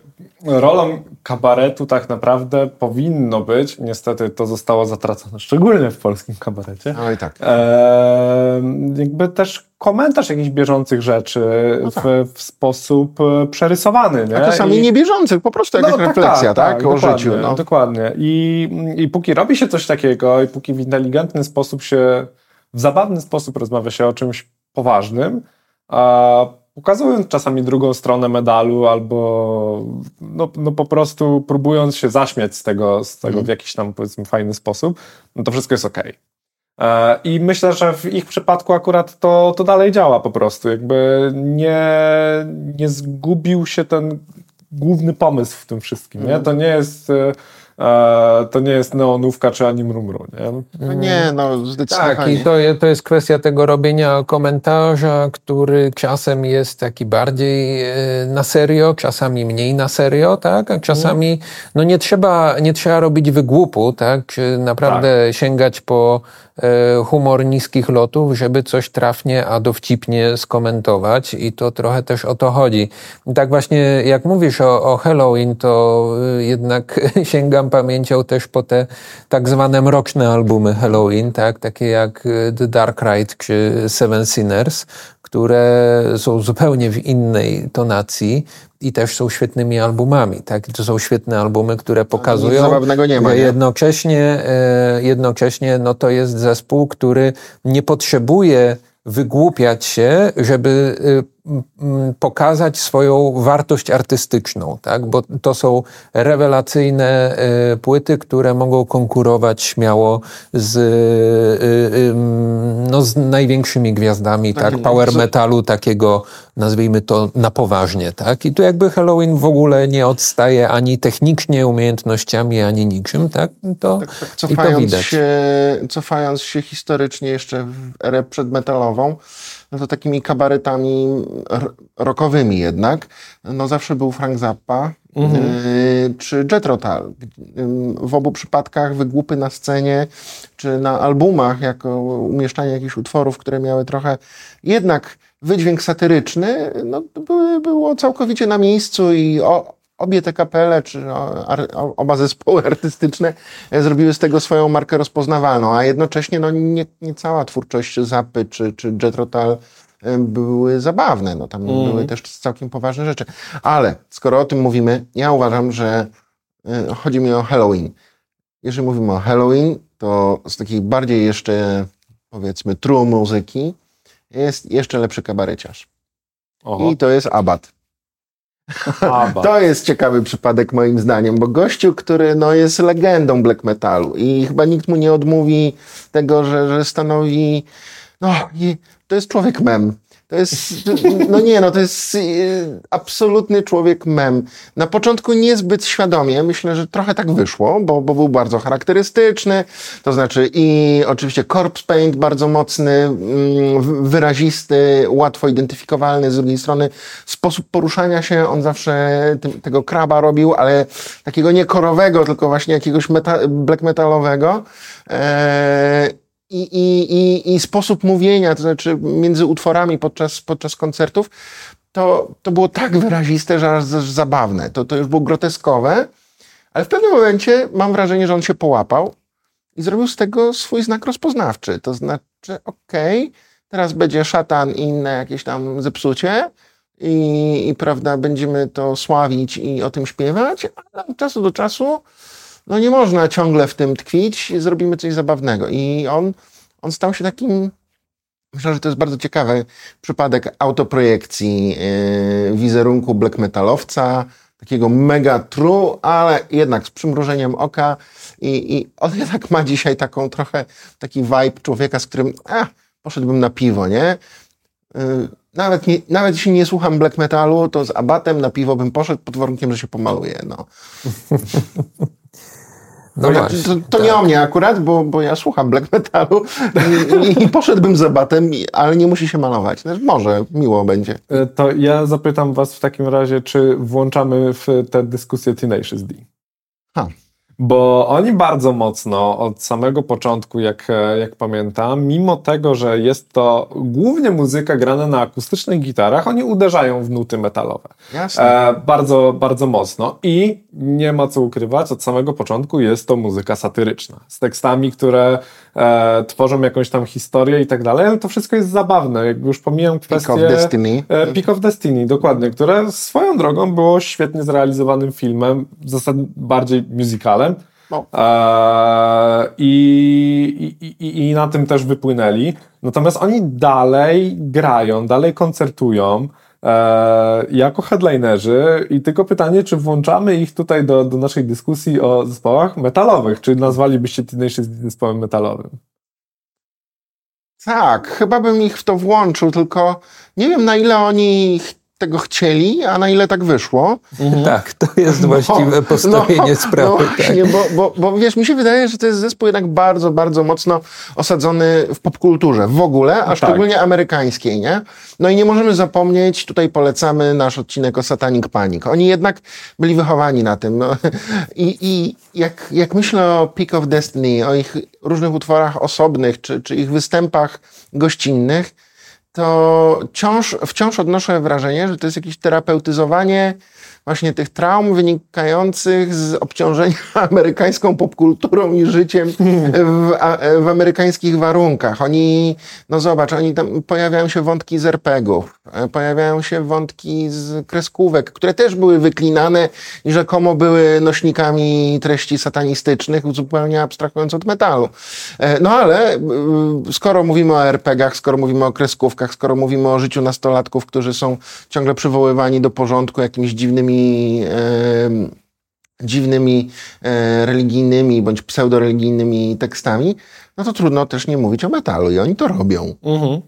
rolą 0.45 1.03
kabaretu 1.23 1.85
tak 1.85 2.09
naprawdę 2.09 2.67
powinno 2.67 3.41
być, 3.41 3.79
niestety 3.79 4.29
to 4.29 4.45
zostało 4.45 4.85
zatracone, 4.85 5.39
szczególnie 5.39 5.91
w 5.91 5.97
polskim 5.97 6.35
kabarecie. 6.39 6.95
No 6.97 7.11
i 7.11 7.17
tak. 7.17 7.35
E, 7.41 8.61
jakby 8.95 9.27
też 9.27 9.69
komentarz 9.77 10.29
jakichś 10.29 10.49
bieżących 10.49 11.01
rzeczy 11.01 11.41
no 11.83 11.91
tak. 11.91 12.03
w, 12.03 12.33
w, 12.33 12.41
sposób 12.41 13.19
e, 13.21 13.47
przerysowany. 13.47 14.25
Nie? 14.27 14.37
A 14.37 14.45
czasami 14.45 14.77
I, 14.77 14.81
niebieżących, 14.81 15.41
po 15.41 15.51
prostu 15.51 15.79
no, 15.81 15.91
tak, 15.91 15.99
refleksja, 15.99 16.53
tak, 16.53 16.55
tak, 16.55 16.77
tak 16.77 16.85
o 16.87 16.97
życiu. 16.97 17.31
No. 17.41 17.55
Dokładnie. 17.55 18.11
I, 18.17 18.69
I 18.97 19.07
póki 19.07 19.33
robi 19.33 19.57
się 19.57 19.67
coś 19.67 19.85
takiego 19.85 20.43
i 20.43 20.47
póki 20.47 20.73
w 20.73 20.79
inteligentny 20.79 21.43
sposób 21.43 21.81
się 21.81 22.27
w 22.73 22.79
zabawny 22.79 23.21
sposób 23.21 23.57
rozmawia 23.57 23.91
się 23.91 24.07
o 24.07 24.13
czymś 24.13 24.49
poważnym, 24.73 25.41
a 25.87 26.45
pokazując 26.75 27.27
czasami 27.27 27.61
drugą 27.61 27.93
stronę 27.93 28.29
medalu 28.29 28.87
albo 28.87 29.85
no, 30.21 30.51
no 30.57 30.71
po 30.71 30.85
prostu 30.85 31.41
próbując 31.41 31.95
się 31.95 32.09
zaśmiać 32.09 32.55
z 32.55 32.63
tego, 32.63 33.03
z 33.03 33.19
tego 33.19 33.33
mm. 33.33 33.45
w 33.45 33.47
jakiś 33.47 33.73
tam 33.73 33.93
powiedzmy 33.93 34.25
fajny 34.25 34.53
sposób, 34.53 34.99
no 35.35 35.43
to 35.43 35.51
wszystko 35.51 35.73
jest 35.73 35.85
okej. 35.85 36.03
Okay. 36.03 36.33
E, 36.79 37.19
I 37.23 37.39
myślę, 37.39 37.73
że 37.73 37.93
w 37.93 38.05
ich 38.05 38.25
przypadku 38.25 38.73
akurat 38.73 39.19
to, 39.19 39.53
to 39.57 39.63
dalej 39.63 39.91
działa 39.91 40.19
po 40.19 40.31
prostu. 40.31 40.69
Jakby 40.69 41.31
nie, 41.35 41.87
nie 42.79 42.89
zgubił 42.89 43.65
się 43.65 43.85
ten 43.85 44.19
główny 44.71 45.13
pomysł 45.13 45.57
w 45.57 45.65
tym 45.65 45.81
wszystkim. 45.81 46.21
Nie? 46.21 46.35
Mhm. 46.35 46.43
To 46.43 46.53
nie 46.53 46.67
jest 46.67 47.09
e, 47.09 47.31
to 48.51 48.59
nie 48.59 48.71
jest 48.71 48.93
neonówka 48.93 49.51
czy 49.51 49.67
ani 49.67 49.83
mrumru, 49.83 50.25
nie? 50.39 50.63
No 50.87 50.93
nie, 50.93 51.31
no 51.33 51.65
zdecydowanie. 51.65 52.15
Tak, 52.15 52.27
i 52.27 52.37
to, 52.37 52.51
to 52.79 52.87
jest 52.87 53.03
kwestia 53.03 53.39
tego 53.39 53.65
robienia 53.65 54.23
komentarza, 54.25 55.29
który 55.31 55.91
czasem 55.95 56.45
jest 56.45 56.79
taki 56.79 57.05
bardziej 57.05 57.83
e, 57.83 57.95
na 58.27 58.43
serio, 58.43 58.93
czasami 58.93 59.45
mniej 59.45 59.73
na 59.73 59.87
serio, 59.87 60.37
tak? 60.37 60.71
A 60.71 60.79
czasami, 60.79 61.39
no 61.75 61.83
nie 61.83 61.97
trzeba, 61.97 62.59
nie 62.59 62.73
trzeba 62.73 62.99
robić 62.99 63.31
wygłupu, 63.31 63.93
tak? 63.93 64.25
Czy 64.25 64.57
naprawdę 64.57 65.25
tak. 65.27 65.35
sięgać 65.35 65.81
po 65.81 66.21
E, 66.52 66.52
humor 67.05 67.45
niskich 67.45 67.89
lotów, 67.89 68.37
żeby 68.37 68.63
coś 68.63 68.89
trafnie, 68.89 69.45
a 69.45 69.59
dowcipnie 69.59 70.37
skomentować 70.37 71.33
i 71.33 71.53
to 71.53 71.71
trochę 71.71 72.03
też 72.03 72.25
o 72.25 72.35
to 72.35 72.51
chodzi. 72.51 72.89
tak 73.35 73.49
właśnie 73.49 74.03
jak 74.05 74.25
mówisz 74.25 74.61
o, 74.61 74.93
o 74.93 74.97
Halloween, 74.97 75.55
to 75.55 76.07
e, 76.39 76.43
jednak 76.43 76.99
sięgam 77.23 77.69
pamięcią 77.69 78.23
też 78.23 78.47
po 78.47 78.63
te 78.63 78.87
tak 79.29 79.49
zwane 79.49 79.81
mroczne 79.81 80.29
albumy 80.29 80.73
Halloween, 80.73 81.31
tak? 81.31 81.59
takie 81.59 81.87
jak 81.87 82.25
e, 82.25 82.51
The 82.51 82.67
Dark 82.67 83.01
Ride 83.01 83.33
czy 83.37 83.85
Seven 83.87 84.25
Sinners, 84.25 84.85
które 85.33 86.03
są 86.17 86.41
zupełnie 86.41 86.89
w 86.89 87.05
innej 87.05 87.69
tonacji 87.71 88.45
i 88.81 88.93
też 88.93 89.15
są 89.15 89.29
świetnymi 89.29 89.79
albumami. 89.79 90.41
Tak? 90.41 90.67
To 90.67 90.83
są 90.83 90.99
świetne 90.99 91.39
albumy, 91.39 91.77
które 91.77 92.05
pokazują, 92.05 92.53
nie 93.07 93.21
ma, 93.21 93.29
że 93.29 93.37
jednocześnie, 93.37 94.43
e, 94.45 95.03
jednocześnie 95.03 95.77
no 95.77 95.93
to 95.93 96.09
jest 96.09 96.37
zespół, 96.37 96.87
który 96.87 97.33
nie 97.65 97.83
potrzebuje 97.83 98.77
wygłupiać 99.05 99.85
się, 99.85 100.31
żeby 100.37 100.95
y, 101.29 101.32
pokazać 102.19 102.77
swoją 102.77 103.33
wartość 103.35 103.89
artystyczną, 103.89 104.77
tak? 104.81 105.05
bo 105.05 105.21
to 105.41 105.53
są 105.53 105.83
rewelacyjne 106.13 107.37
y, 107.73 107.77
płyty, 107.77 108.17
które 108.17 108.53
mogą 108.53 108.85
konkurować 108.85 109.61
śmiało 109.61 110.21
z, 110.53 110.75
y, 110.75 112.13
no, 112.91 113.01
z 113.01 113.15
największymi 113.15 113.93
gwiazdami 113.93 114.53
tak, 114.53 114.71
tak 114.71 114.81
power 114.81 115.13
metalu 115.13 115.63
takiego, 115.63 116.23
nazwijmy 116.57 117.01
to 117.01 117.29
na 117.35 117.51
poważnie. 117.51 118.11
Tak? 118.11 118.45
I 118.45 118.53
tu 118.53 118.61
jakby 118.61 118.89
Halloween 118.89 119.37
w 119.37 119.45
ogóle 119.45 119.87
nie 119.87 120.07
odstaje 120.07 120.69
ani 120.69 120.97
technicznie, 120.97 121.67
umiejętnościami, 121.67 122.61
ani 122.61 122.85
niczym. 122.85 123.29
Tak? 123.29 123.51
To, 123.79 123.97
tak, 123.97 124.19
tak. 124.19 124.35
Cofając, 124.35 124.71
i 124.71 124.73
to 124.73 124.79
widać. 124.79 125.05
Się, 125.05 125.27
cofając 125.89 126.41
się 126.41 126.61
historycznie 126.61 127.29
jeszcze 127.29 127.63
w 127.63 127.91
erę 128.03 128.23
przedmetalową, 128.23 129.15
no 129.73 129.79
to 129.79 129.87
takimi 129.87 130.21
kabaretami 130.21 131.23
rockowymi 131.97 132.59
jednak, 132.59 133.07
no 133.43 133.67
zawsze 133.67 133.95
był 133.95 134.11
Frank 134.11 134.37
Zappa 134.37 134.93
mhm. 135.15 135.43
y, 135.45 136.13
czy 136.17 136.47
Jet 136.51 136.65
Rotal. 136.65 137.13
W 138.01 138.15
obu 138.15 138.31
przypadkach 138.31 138.95
wygłupy 138.95 139.35
na 139.35 139.49
scenie 139.49 140.07
czy 140.55 140.79
na 140.79 140.99
albumach, 140.99 141.61
jako 141.61 142.01
umieszczanie 142.01 142.71
jakichś 142.71 142.97
utworów, 142.97 143.37
które 143.37 143.59
miały 143.59 143.85
trochę 143.85 144.17
jednak 144.63 145.17
wydźwięk 145.41 145.81
satyryczny, 145.81 146.71
no, 146.85 147.03
było 147.61 147.95
całkowicie 147.95 148.47
na 148.47 148.57
miejscu 148.57 149.13
i 149.13 149.41
o, 149.41 149.73
obie 150.03 150.21
te 150.21 150.33
kapele, 150.33 150.81
czy 150.81 151.05
oba 151.97 152.15
zespoły 152.15 152.65
artystyczne 152.71 153.33
e, 153.71 153.83
zrobiły 153.83 154.13
z 154.13 154.19
tego 154.19 154.39
swoją 154.39 154.69
markę 154.69 154.97
rozpoznawalną, 154.97 155.75
a 155.75 155.83
jednocześnie 155.83 156.39
no, 156.39 156.51
nie, 156.51 156.85
nie 157.01 157.13
cała 157.13 157.45
twórczość 157.45 157.99
Zapy 157.99 158.45
czy, 158.45 158.73
czy 158.73 158.93
Jet 159.03 159.15
Rotal 159.15 159.57
e, 160.03 160.17
były 160.17 160.79
zabawne. 160.79 161.35
No, 161.35 161.47
tam 161.47 161.69
mm. 161.69 161.91
były 161.91 162.05
też 162.05 162.21
całkiem 162.21 162.69
poważne 162.69 163.05
rzeczy. 163.05 163.25
Ale 163.63 163.95
skoro 164.09 164.39
o 164.39 164.45
tym 164.45 164.61
mówimy, 164.61 165.05
ja 165.15 165.31
uważam, 165.31 165.71
że 165.71 166.07
e, 166.65 166.93
chodzi 166.95 167.19
mi 167.19 167.33
o 167.33 167.43
Halloween. 167.43 167.93
Jeżeli 168.63 168.87
mówimy 168.87 169.13
o 169.13 169.19
Halloween, 169.19 169.79
to 169.97 170.39
z 170.47 170.57
takiej 170.57 170.81
bardziej 170.81 171.25
jeszcze 171.25 171.85
powiedzmy 172.29 172.75
true 172.75 173.05
muzyki 173.05 173.73
jest 174.31 174.71
jeszcze 174.71 174.99
lepszy 174.99 175.21
kabareciarz. 175.21 175.87
Oho. 176.63 176.91
I 176.91 176.97
to 176.97 177.09
jest 177.09 177.27
Abad. 177.31 177.71
to 179.43 179.59
jest 179.61 179.85
ciekawy 179.85 180.23
przypadek 180.23 180.73
moim 180.73 180.99
zdaniem, 180.99 181.35
bo 181.35 181.47
gościu, 181.47 181.95
który 181.95 182.35
no, 182.35 182.53
jest 182.53 182.79
legendą 182.79 183.43
black 183.43 183.63
metalu 183.63 184.13
i 184.15 184.45
chyba 184.47 184.65
nikt 184.65 184.87
mu 184.87 184.95
nie 184.95 185.13
odmówi 185.13 185.75
tego, 186.11 186.43
że, 186.43 186.67
że 186.67 186.85
stanowi, 186.85 187.65
no, 188.21 188.33
to 189.07 189.15
jest 189.15 189.27
człowiek 189.27 189.61
mem. 189.61 189.93
To 190.33 190.37
jest, 190.37 190.73
no 191.29 191.39
nie, 191.39 191.61
no 191.61 191.71
to 191.71 191.79
jest 191.79 192.15
y, 192.15 192.81
absolutny 192.89 193.63
człowiek 193.63 194.05
mem. 194.05 194.43
Na 194.75 194.87
początku 194.87 195.33
niezbyt 195.33 195.85
świadomie, 195.85 196.43
myślę, 196.43 196.75
że 196.75 196.87
trochę 196.87 197.15
tak 197.15 197.31
wyszło, 197.31 197.79
bo, 197.79 198.01
bo 198.01 198.13
był 198.13 198.29
bardzo 198.29 198.59
charakterystyczny, 198.59 199.63
to 200.03 200.13
znaczy 200.13 200.49
i 200.53 201.01
oczywiście 201.07 201.43
corpse 201.43 201.83
paint 201.87 202.15
bardzo 202.15 202.47
mocny, 202.47 202.91
mm, 202.91 204.09
wyrazisty, 204.09 205.05
łatwo 205.09 205.47
identyfikowalny, 205.47 206.31
z 206.31 206.35
drugiej 206.35 206.57
strony 206.57 206.89
sposób 207.25 207.65
poruszania 207.71 208.21
się, 208.21 208.47
on 208.47 208.61
zawsze 208.61 209.19
tego 209.61 209.83
kraba 209.83 210.21
robił, 210.21 210.53
ale 210.53 210.85
takiego 211.23 211.51
nie 211.51 211.65
korowego, 211.65 212.25
tylko 212.25 212.47
właśnie 212.47 212.73
jakiegoś 212.73 213.09
meta, 213.09 213.39
black 213.47 213.81
metalowego. 213.81 214.63
Eee, 215.09 216.22
i, 216.53 216.61
i, 217.13 217.53
i, 217.53 217.59
sposób 217.59 218.03
mówienia, 218.03 218.55
to 218.55 218.61
znaczy 218.61 218.97
między 219.01 219.45
utworami 219.45 219.97
podczas, 219.97 220.41
podczas 220.41 220.75
koncertów, 220.75 221.29
to, 221.91 222.31
to 222.41 222.51
było 222.51 222.69
tak 222.69 222.97
wyraziste, 222.97 223.59
że 223.59 223.71
aż 223.71 223.83
zabawne. 223.83 224.69
To, 224.69 224.85
to 224.85 224.95
już 224.95 225.07
było 225.07 225.21
groteskowe, 225.21 226.07
ale 226.73 226.85
w 226.85 226.87
pewnym 226.87 227.11
momencie 227.11 227.69
mam 227.73 227.91
wrażenie, 227.91 228.27
że 228.27 228.33
on 228.33 228.41
się 228.41 228.55
połapał 228.55 229.13
i 229.75 229.81
zrobił 229.81 230.07
z 230.07 230.15
tego 230.15 230.53
swój 230.53 230.83
znak 230.83 231.05
rozpoznawczy. 231.05 231.79
To 231.79 231.93
znaczy, 231.93 232.23
okej, 232.65 233.27
okay, 233.27 233.31
teraz 233.67 233.93
będzie 233.93 234.25
szatan 234.25 234.71
i 234.71 234.81
inne 234.81 235.11
jakieś 235.11 235.43
tam 235.43 235.81
zepsucie 235.81 236.49
i, 236.99 237.67
i 237.69 237.75
prawda, 237.75 238.17
będziemy 238.17 238.67
to 238.67 238.95
sławić 238.95 239.57
i 239.57 239.83
o 239.83 239.89
tym 239.89 240.05
śpiewać, 240.05 240.67
ale 240.75 241.05
od 241.05 241.17
czasu 241.17 241.41
do 241.41 241.51
czasu 241.51 242.03
no 242.67 242.79
nie 242.79 242.89
można 242.89 243.27
ciągle 243.27 243.67
w 243.67 243.75
tym 243.75 243.95
tkwić, 243.95 244.53
zrobimy 244.57 244.97
coś 244.97 245.13
zabawnego. 245.13 245.67
I 245.67 246.07
on, 246.07 246.33
on 246.81 246.91
stał 246.91 247.13
się 247.13 247.23
takim, 247.23 247.71
myślę, 248.53 248.73
że 248.73 248.79
to 248.79 248.89
jest 248.89 248.99
bardzo 248.99 249.17
ciekawy 249.17 249.65
przypadek 250.01 250.55
autoprojekcji 250.59 251.69
yy, 251.69 252.57
wizerunku 252.57 253.15
black 253.15 253.37
metalowca, 253.37 254.25
takiego 254.57 254.89
mega 254.89 255.39
true, 255.39 255.99
ale 256.01 256.39
jednak 256.51 256.87
z 256.87 256.91
przymrużeniem 256.91 257.55
oka 257.55 257.97
i, 258.41 258.77
i 258.77 258.89
on 258.97 259.17
jednak 259.19 259.51
ma 259.51 259.63
dzisiaj 259.63 259.95
taką 259.97 260.29
trochę 260.29 260.65
taki 260.99 261.23
vibe 261.23 261.61
człowieka, 261.61 261.99
z 261.99 262.07
którym 262.07 262.33
a, 262.45 262.67
poszedłbym 263.01 263.39
na 263.39 263.49
piwo, 263.49 263.87
nie? 263.87 264.17
Yy, 264.95 265.29
nawet, 265.53 265.87
nie, 265.87 266.01
nawet 266.09 266.35
jeśli 266.35 266.51
nie 266.51 266.65
słucham 266.65 266.99
black 266.99 267.17
metalu, 267.17 267.69
to 267.69 267.85
z 267.85 267.95
abatem 267.95 268.41
na 268.41 268.49
piwo 268.49 268.75
bym 268.75 268.91
poszedł 268.91 269.21
pod 269.23 269.37
warunkiem, 269.37 269.71
że 269.71 269.77
się 269.77 269.87
pomaluję, 269.87 270.39
no. 270.47 270.65
No 273.17 273.31
ja, 273.31 273.39
właśnie, 273.39 273.59
to, 273.63 273.75
to 273.89 273.97
tak. 273.97 274.03
nie 274.03 274.15
o 274.15 274.23
mnie 274.23 274.41
akurat, 274.41 274.83
bo, 274.83 275.03
bo 275.03 275.21
ja 275.21 275.35
słucham 275.35 275.69
black 275.69 275.91
metalu 275.91 276.45
i, 277.39 277.43
i, 277.43 277.49
poszedłbym 277.49 277.95
za 277.95 278.09
batem, 278.09 278.51
ale 278.73 278.95
nie 278.95 279.07
musi 279.07 279.27
się 279.27 279.37
malować. 279.37 279.79
Znaczy, 279.79 280.01
może, 280.03 280.45
miło 280.51 280.85
będzie. 280.85 281.19
E, 281.29 281.45
to 281.45 281.71
ja 281.71 282.05
zapytam 282.05 282.53
was 282.53 282.75
w 282.75 282.79
takim 282.79 283.07
razie, 283.07 283.41
czy 283.41 283.75
włączamy 283.75 284.53
w 284.53 284.67
tę 284.91 285.03
dyskusję 285.03 285.53
Tenacious 285.53 286.03
D? 286.03 286.15
Ha. 286.95 287.07
Bo 287.59 288.07
oni 288.07 288.31
bardzo 288.31 288.71
mocno 288.71 289.39
od 289.39 289.63
samego 289.63 290.03
początku, 290.03 290.59
jak, 290.59 290.87
jak 291.19 291.35
pamiętam, 291.35 292.03
mimo 292.05 292.37
tego, 292.37 292.75
że 292.75 292.99
jest 292.99 293.33
to 293.33 293.69
głównie 293.75 294.31
muzyka 294.31 294.75
grana 294.75 295.07
na 295.07 295.21
akustycznych 295.21 295.79
gitarach, 295.79 296.27
oni 296.27 296.43
uderzają 296.43 297.03
w 297.03 297.09
nuty 297.09 297.37
metalowe. 297.37 297.89
Jasne. 298.13 298.69
E, 298.69 298.73
bardzo, 298.85 299.33
bardzo 299.33 299.67
mocno. 299.67 300.19
I 300.23 300.62
nie 300.73 301.13
ma 301.13 301.27
co 301.27 301.41
ukrywać, 301.41 301.91
od 301.91 302.03
samego 302.03 302.33
początku 302.33 302.79
jest 302.79 303.07
to 303.07 303.15
muzyka 303.15 303.55
satyryczna. 303.55 304.19
Z 304.27 304.39
tekstami, 304.39 304.91
które 304.91 305.39
e, 305.75 306.23
tworzą 306.23 306.61
jakąś 306.61 306.89
tam 306.89 307.05
historię 307.05 307.61
i 307.61 307.67
tak 307.67 307.83
dalej, 307.83 308.05
ale 308.05 308.17
to 308.17 308.27
wszystko 308.27 308.55
jest 308.55 308.69
zabawne. 308.69 309.25
Jakby 309.25 309.47
już 309.47 309.59
pomijam 309.59 309.99
kwestię... 309.99 310.27
Peak 310.27 310.43
of 310.43 310.51
Destiny. 310.51 311.03
E, 311.09 311.27
Peak 311.27 311.49
of 311.49 311.59
Destiny, 311.59 312.05
dokładnie, 312.05 312.49
które 312.49 312.91
swoją 312.91 313.37
drogą 313.37 313.75
było 313.75 313.99
świetnie 313.99 314.43
zrealizowanym 314.43 315.11
filmem, 315.11 315.65
w 315.81 315.89
zasadzie 315.89 316.23
bardziej 316.35 316.83
musicalem. 316.89 317.55
No. 317.91 318.05
E, 318.13 319.47
i, 319.57 320.75
i, 320.99 321.29
I 321.29 321.33
na 321.33 321.47
tym 321.47 321.67
też 321.67 321.85
wypłynęli. 321.85 322.53
Natomiast 322.83 323.17
oni 323.17 323.41
dalej 323.41 324.35
grają, 324.37 325.07
dalej 325.07 325.33
koncertują 325.33 326.27
e, 326.63 327.45
jako 327.49 327.81
headlinerzy 327.81 328.87
i 328.89 329.01
tylko 329.01 329.25
pytanie, 329.25 329.63
czy 329.63 329.77
włączamy 329.77 330.35
ich 330.35 330.53
tutaj 330.53 330.83
do, 330.83 331.05
do 331.05 331.17
naszej 331.17 331.45
dyskusji 331.45 332.01
o 332.01 332.25
zespołach 332.25 332.77
metalowych, 332.77 333.41
czy 333.41 333.55
nazwalibyście 333.55 334.23
Tenacious 334.23 334.65
zespołem 334.65 335.17
metalowym? 335.17 335.69
Tak, 337.65 338.07
chyba 338.07 338.39
bym 338.39 338.61
ich 338.61 338.77
w 338.77 338.83
to 338.83 338.95
włączył, 338.95 339.51
tylko 339.51 339.99
nie 340.37 340.49
wiem 340.49 340.65
na 340.65 340.75
ile 340.75 340.97
oni 340.97 341.59
tego 342.03 342.17
chcieli, 342.17 342.83
a 342.83 342.97
na 342.97 343.09
ile 343.09 343.27
tak 343.27 343.43
wyszło. 343.43 343.97
Mhm. 344.19 344.43
Tak, 344.43 344.73
to 344.73 344.87
jest 344.97 345.21
no, 345.21 345.27
właściwe 345.27 345.81
postawienie 345.81 346.49
no, 346.49 346.55
sprawy. 346.55 346.89
No 346.89 346.97
właśnie, 346.97 347.43
tak. 347.43 347.51
bo, 347.51 347.65
bo, 347.75 347.93
bo 347.97 348.17
wiesz, 348.17 348.35
mi 348.35 348.45
się 348.45 348.55
wydaje, 348.55 348.87
że 348.87 348.97
to 348.97 349.05
jest 349.05 349.19
zespół 349.19 349.47
jednak 349.47 349.67
bardzo, 349.67 350.11
bardzo 350.11 350.43
mocno 350.43 350.81
osadzony 351.15 351.87
w 351.95 351.99
popkulturze 351.99 352.67
w 352.67 352.81
ogóle, 352.81 353.23
a 353.23 353.25
tak. 353.25 353.37
szczególnie 353.37 353.81
amerykańskiej, 353.81 354.59
nie? 354.59 354.81
No 355.19 355.29
i 355.29 355.35
nie 355.35 355.45
możemy 355.45 355.75
zapomnieć, 355.75 356.45
tutaj 356.45 356.69
polecamy 356.69 357.33
nasz 357.33 357.57
odcinek 357.57 357.97
o 357.97 358.03
Satanic 358.03 358.47
Panic. 358.47 358.87
Oni 358.87 359.07
jednak 359.07 359.39
byli 359.79 359.95
wychowani 359.95 360.43
na 360.43 360.57
tym. 360.57 360.77
No. 360.77 360.95
I, 361.55 361.77
i 361.81 362.15
jak, 362.33 362.67
jak 362.71 362.93
myślę 362.93 363.31
o 363.31 363.47
Peak 363.47 363.73
of 363.73 363.87
Destiny, 363.87 364.47
o 364.47 364.55
ich 364.55 364.77
różnych 365.01 365.33
utworach 365.33 365.81
osobnych, 365.81 366.41
czy, 366.41 366.61
czy 366.61 366.75
ich 366.75 366.91
występach 366.91 367.59
gościnnych, 367.93 368.75
to 369.33 369.99
wciąż, 370.13 370.55
wciąż 370.65 370.99
odnoszę 370.99 371.41
wrażenie, 371.41 371.87
że 371.87 371.97
to 371.97 372.07
jest 372.07 372.17
jakieś 372.17 372.37
terapeutyzowanie 372.37 373.53
właśnie 374.05 374.33
tych 374.33 374.49
traum 374.49 374.95
wynikających 374.95 376.15
z 376.15 376.33
obciążenia 376.33 376.95
amerykańską 377.31 377.97
popkulturą 377.97 378.73
i 378.73 378.85
życiem 378.85 379.33
w, 379.73 380.11
w 380.59 380.67
amerykańskich 380.67 381.37
warunkach. 381.37 382.01
Oni, 382.01 382.55
no 382.89 382.99
zobacz, 382.99 383.33
oni 383.33 383.53
tam 383.53 383.81
pojawiają 383.81 384.27
się 384.27 384.41
wątki 384.41 384.79
z 384.79 384.85
RPGów, 384.85 385.59
pojawiają 385.91 386.41
się 386.41 386.63
wątki 386.63 387.29
z 387.29 387.67
kreskówek, 387.67 388.31
które 388.31 388.53
też 388.53 388.75
były 388.75 388.99
wyklinane 388.99 389.69
i 390.05 390.11
rzekomo 390.11 390.55
były 390.55 391.01
nośnikami 391.01 391.99
treści 392.01 392.37
satanistycznych, 392.37 393.23
zupełnie 393.31 393.81
abstrahując 393.81 394.33
od 394.33 394.45
metalu. 394.45 394.89
E, 395.39 395.59
no 395.59 395.69
ale 395.69 396.15
y, 396.15 396.19
skoro 396.91 397.23
mówimy 397.23 397.53
o 397.53 397.65
RPGach, 397.65 398.15
skoro 398.15 398.37
mówimy 398.37 398.65
o 398.65 398.71
kreskówkach, 398.71 399.33
skoro 399.33 399.55
mówimy 399.55 399.87
o 399.87 399.99
życiu 399.99 400.21
nastolatków, 400.21 400.85
którzy 400.85 401.13
są 401.13 401.37
ciągle 401.69 401.95
przywoływani 401.95 402.61
do 402.61 402.69
porządku 402.69 403.21
jakimiś 403.21 403.51
dziwnymi 403.51 403.92
dziwnymi, 403.93 404.43
e, 406.01 406.05
dziwnymi 406.05 406.69
e, 407.01 407.45
religijnymi 407.45 408.21
bądź 408.21 408.41
pseudoreligijnymi 408.41 409.57
tekstami, 409.57 410.15
no 410.57 410.63
to 410.63 410.73
trudno 410.73 411.05
też 411.05 411.27
nie 411.27 411.37
mówić 411.37 411.63
o 411.63 411.69
metalu 411.69 412.11
i 412.11 412.19
oni 412.19 412.35
to 412.35 412.47
robią. 412.47 412.95
Mhm. 413.03 413.41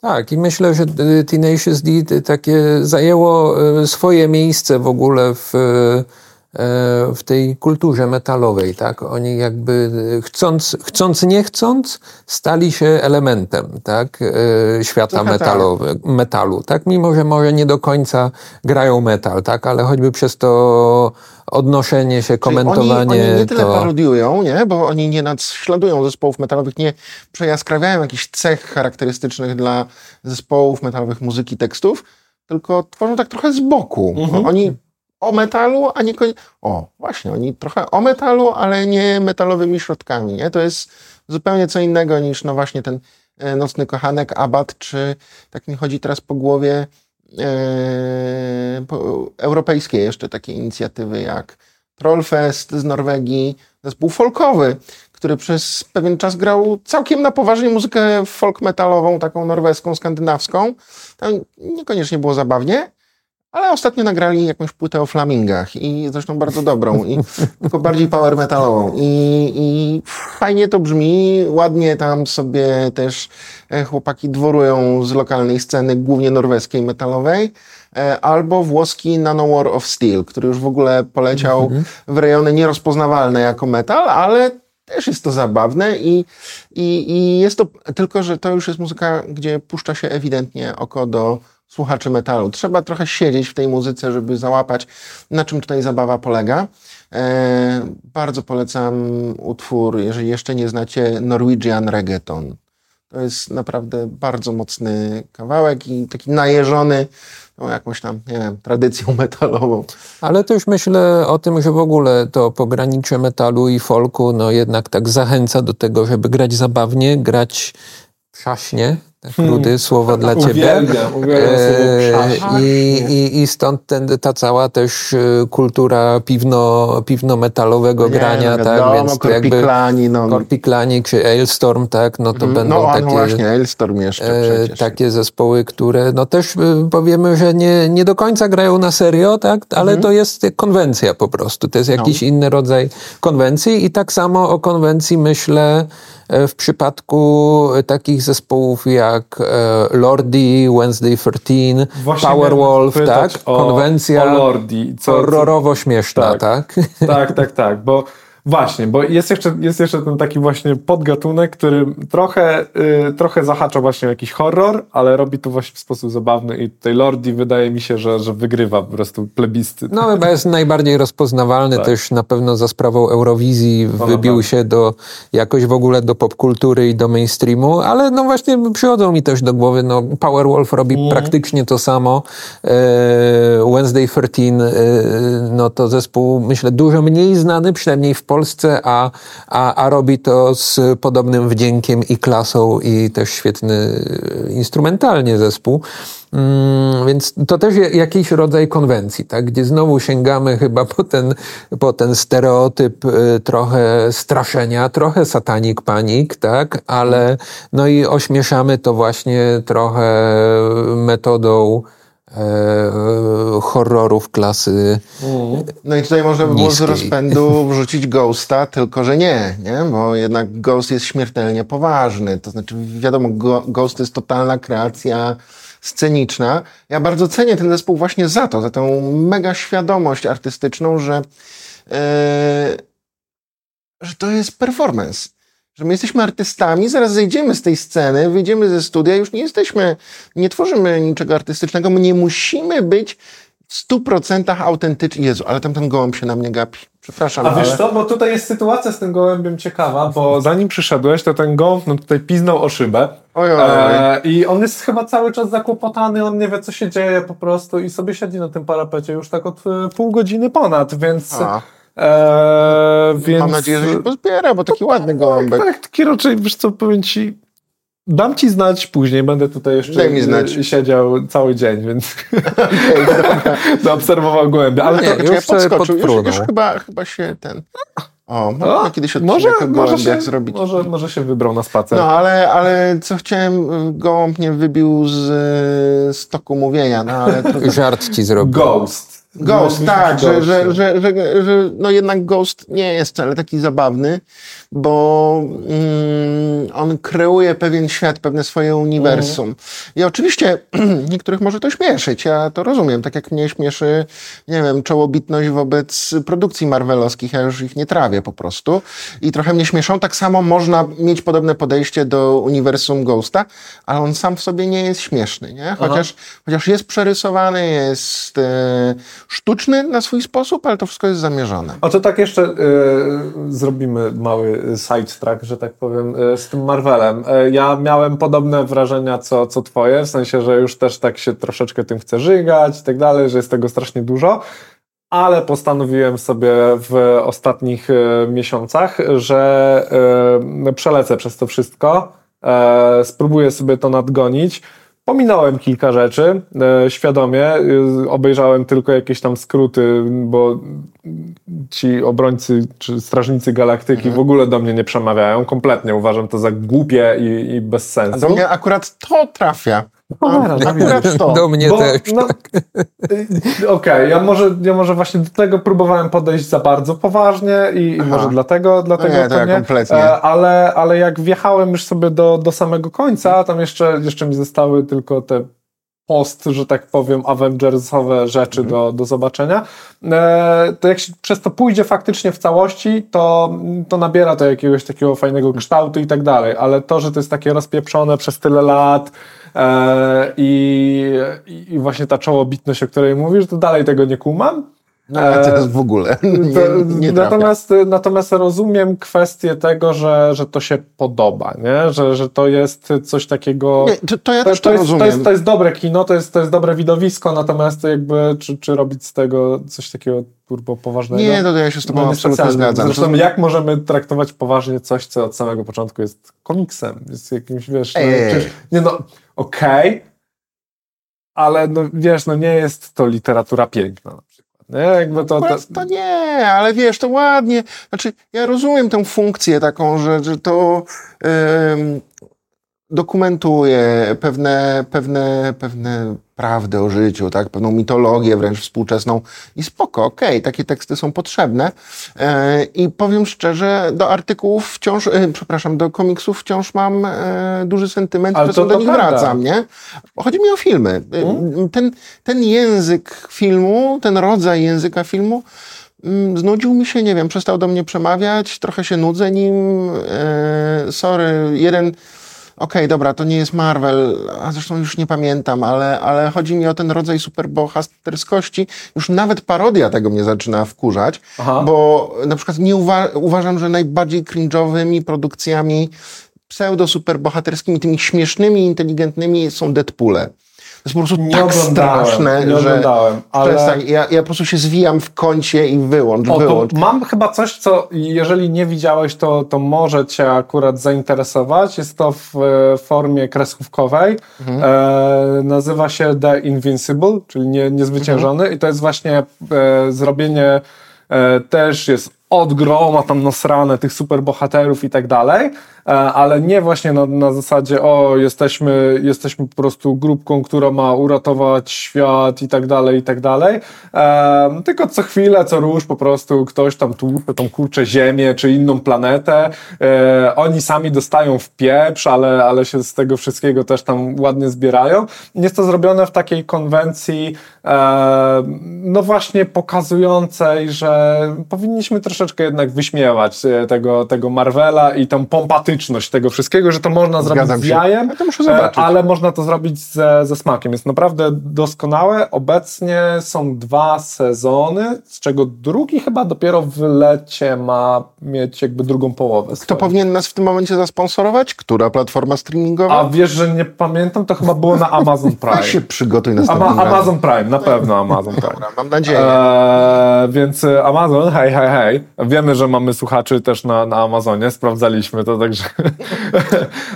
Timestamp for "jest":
40.60-40.90, 85.06-85.24, 87.38-87.58, 88.68-88.80, 103.20-103.50, 140.12-140.46, 141.78-141.90, 159.02-159.30, 159.60-159.80, 170.30-170.46, 220.90-221.06, 224.02-224.14, 234.30-234.58, 248.30-248.46, 254.62-254.80, 292.94-293.12, 314.84-315.00, 316.68-316.84, 317.70-318.38, 321.06-321.20, 333.38-333.50, 387.20-387.30, 402.48-402.88, 404.72-404.82, 405.06-405.24, 405.30-405.42, 406.14-406.32, 406.38-406.52, 416.02-416.32, 417.10-417.32, 422.54-422.94, 463.36-463.52, 480.88-480.94, 491.78-491.98, 498.66-498.80, 501.88-502.10, 525.34-525.56, 540.72-540.86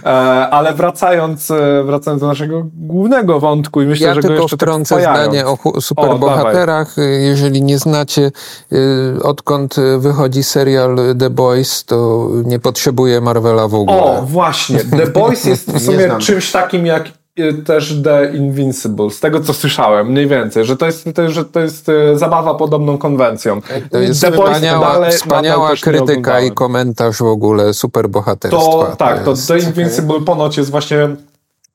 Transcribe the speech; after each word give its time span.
Eee, 0.05 0.13
ale 0.57 0.75
wracając, 0.75 1.51
e, 1.51 1.85
wracając 1.85 2.21
do 2.21 2.27
naszego 2.27 2.63
głównego 2.75 3.41
wątku 3.41 3.83
i 3.83 3.87
myślę, 3.87 4.07
Ja 4.07 4.15
że 4.15 4.21
go 4.21 4.29
tylko 4.29 4.43
jeszcze 4.43 4.57
tak 4.57 4.69
wtrącę 4.69 4.95
wpajając. 4.95 5.33
zdanie 5.33 5.47
o 5.47 5.81
superbohaterach. 5.81 6.97
Jeżeli 7.21 7.63
nie 7.63 7.79
znacie, 7.79 8.31
y, 8.73 9.23
odkąd 9.23 9.77
wychodzi 9.99 10.43
serial 10.43 10.97
The 11.19 11.31
Boys, 11.31 11.85
to 11.85 12.29
nie 12.45 12.59
potrzebuje 12.59 13.21
Marvela 13.21 13.69
w 13.69 13.75
ogóle. 13.75 13.99
O, 13.99 14.23
właśnie. 14.23 14.79
The 14.79 15.07
Boys 15.07 15.45
jest 15.45 15.73
w 15.73 15.81
sumie 15.87 16.11
czymś 16.19 16.53
takim 16.53 16.87
jak 16.87 17.07
e, 17.07 17.11
też 17.65 17.95
The 18.05 18.31
Invincible, 18.35 19.11
z 19.11 19.21
tego 19.21 19.41
co 19.41 19.55
słyszałem, 19.55 20.07
mniej 20.13 20.27
więcej, 20.27 20.65
że 20.65 20.77
to 20.77 20.87
jest, 20.87 21.09
to, 21.15 21.31
że 21.31 21.45
to 21.45 21.61
jest 21.61 21.89
e, 21.89 22.19
zabawa 22.19 22.55
podobną 22.55 22.99
konwencją. 22.99 23.61
To 23.91 23.99
jest 23.99 24.21
The 24.21 24.31
Boys 24.31 24.51
wspaniała, 24.55 24.93
dalej- 24.93 25.13
wspaniała 25.13 25.71
krytyka 25.83 26.41
i 26.41 26.51
komentarz 26.51 27.17
w 27.17 27.23
ogóle 27.23 27.75
superbohaterstwa. 27.75 28.61
To, 28.61 28.97
tak, 28.99 29.25
to 29.25 29.31
jest- 29.31 29.49
The 29.49 29.59
Invincible 29.59 30.21
ponoć 30.21 30.57
jest 30.57 30.71
właśnie 30.71 31.09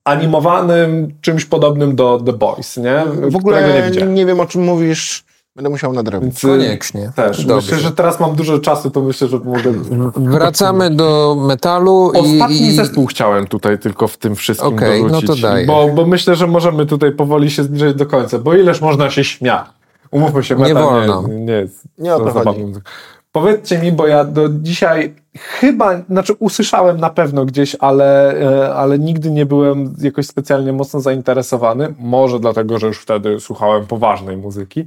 animowanym 0.06 1.14
czymś 1.22 1.46
podobnym 1.46 1.96
do 1.96 2.22
The 2.26 2.34
Boys, 2.34 2.78
nie? 2.78 3.04
w 3.30 3.36
ogóle 3.36 3.92
nie 3.92 4.06
nie, 4.08 4.26
wiem, 4.26 4.40
o 4.40 4.46
czym 4.46 4.64
mówisz. 4.64 5.24
Będę 5.56 5.70
musiał 5.70 5.94
nadrobić. 5.94 6.46
E, 6.46 6.48
Koniecznie. 6.48 7.12
Też. 7.16 7.46
Dobrze. 7.46 7.72
Myślę, 7.72 7.90
że 7.90 7.96
teraz 7.96 8.20
mam 8.20 8.36
dużo 8.36 8.60
czasu, 8.60 8.92
to 8.92 9.02
myślę, 9.02 9.28
że 9.28 9.40
mogę... 9.40 9.72
Wracamy 10.16 10.90
do 10.90 11.36
metalu 11.48 12.12
Ostatni 12.16 12.68
i, 12.68 12.76
zespół 12.76 13.06
chciałem 13.06 13.48
tutaj 13.48 13.80
tylko 13.80 14.08
w 14.08 14.18
tym 14.18 14.36
wszystkim 14.36 14.74
Okej, 14.74 15.04
no 15.04 15.10
to 15.10 15.14
dorzucić. 15.14 15.42
daję. 15.42 15.66
Bo, 15.66 15.88
bo 15.88 16.06
myślę, 16.06 16.36
że 16.36 16.48
możemy 16.48 16.86
tutaj 16.86 17.12
powoli 17.12 17.52
się 17.52 17.64
zbliżać 17.64 17.96
do 17.96 18.06
końca, 18.06 18.40
bo 18.40 18.54
ileż 18.56 18.82
można 18.82 19.10
się 19.10 19.24
śmiać. 19.24 19.66
Umówmy 20.12 20.44
się, 20.44 20.56
Nie 20.56 20.62
metal 20.62 20.84
wolno. 20.84 21.28
Nie, 21.28 21.36
nie 21.36 21.54
jest 21.54 21.84
Nie 21.98 22.16
o 22.16 22.20
to 22.20 22.32
zabawną. 22.32 22.72
Powiedzcie 23.32 23.78
mi, 23.78 23.92
bo 23.92 24.08
ja 24.08 24.24
do 24.24 24.50
dzisiaj 24.50 25.14
chyba, 25.38 26.02
znaczy 26.10 26.34
usłyszałem 26.40 27.00
na 27.00 27.10
pewno 27.10 27.46
gdzieś, 27.46 27.76
ale, 27.80 28.40
e, 28.42 28.74
ale 28.76 29.00
nigdy 29.00 29.32
nie 29.32 29.46
byłem 29.46 29.96
jakoś 30.02 30.28
specjalnie 30.28 30.74
mocno 30.74 31.00
zainteresowany. 31.00 31.94
Może 32.00 32.40
dlatego, 32.40 32.80
że 32.80 32.88
już 32.88 33.00
wtedy 33.00 33.40
słuchałem 33.40 33.88
poważnej 33.88 34.38
muzyki. 34.38 34.86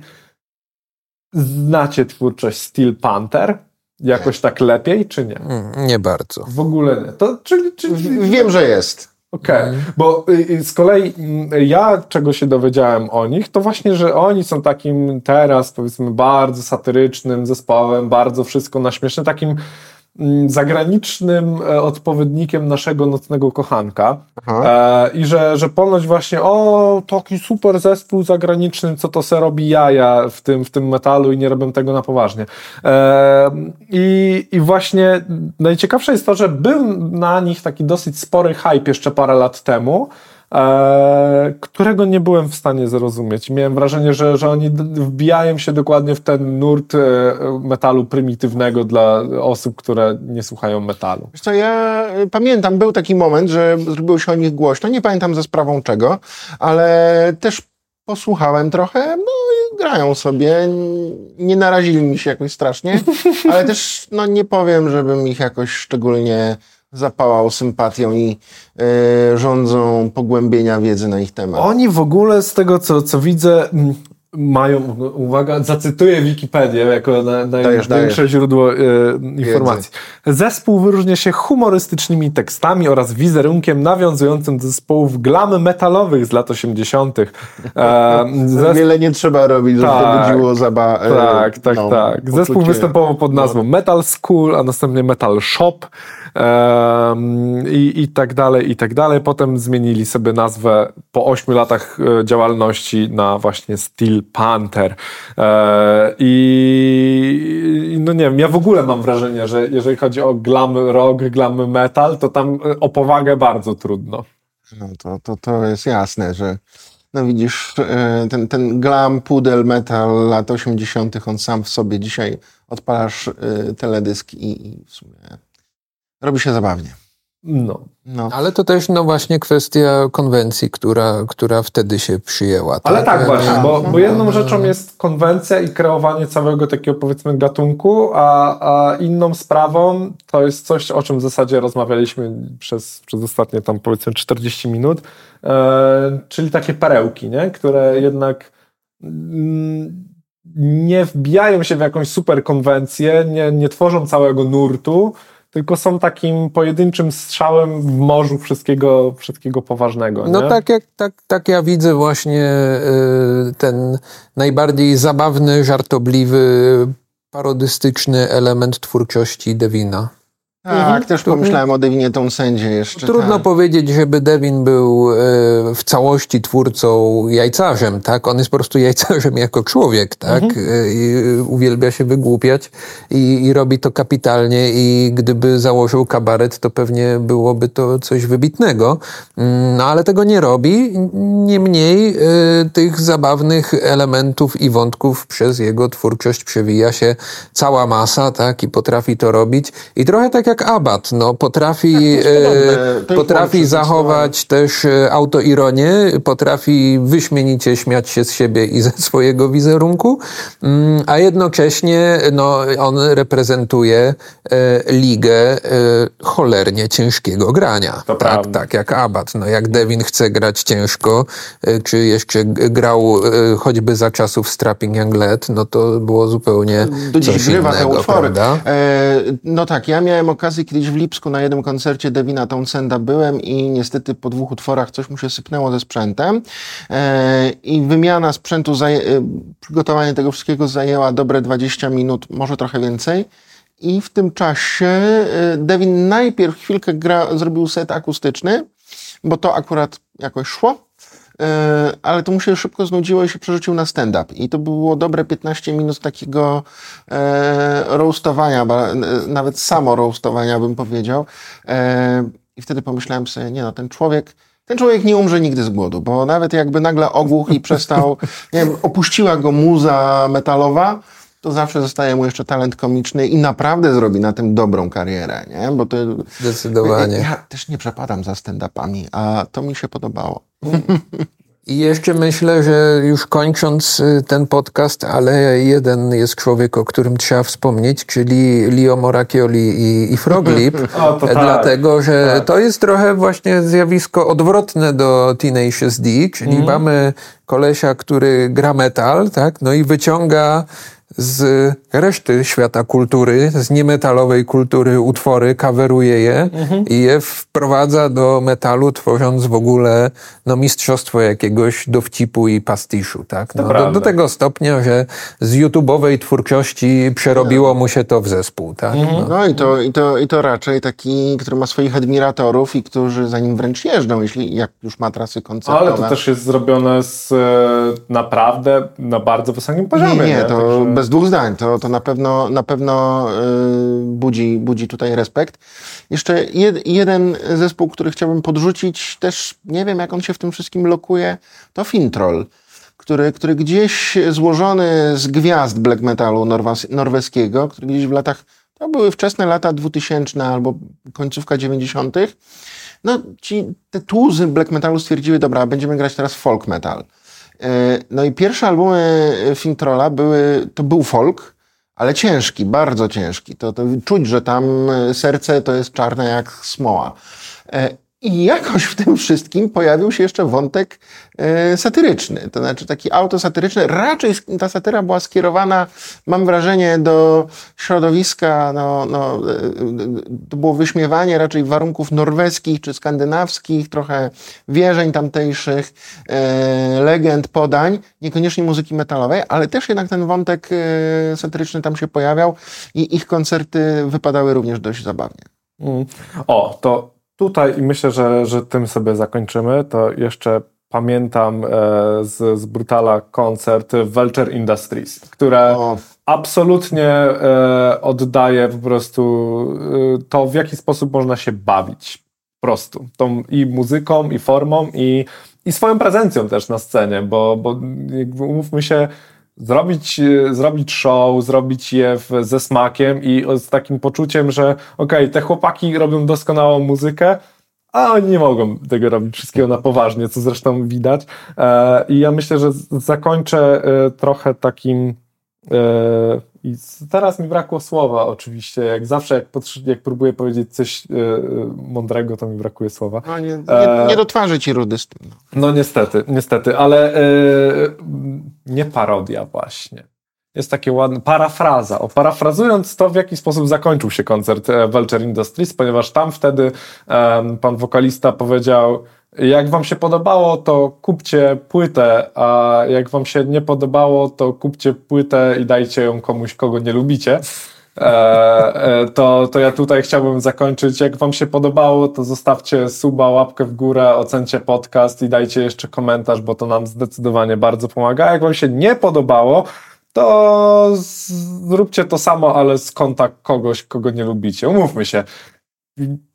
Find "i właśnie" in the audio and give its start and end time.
34.52-35.24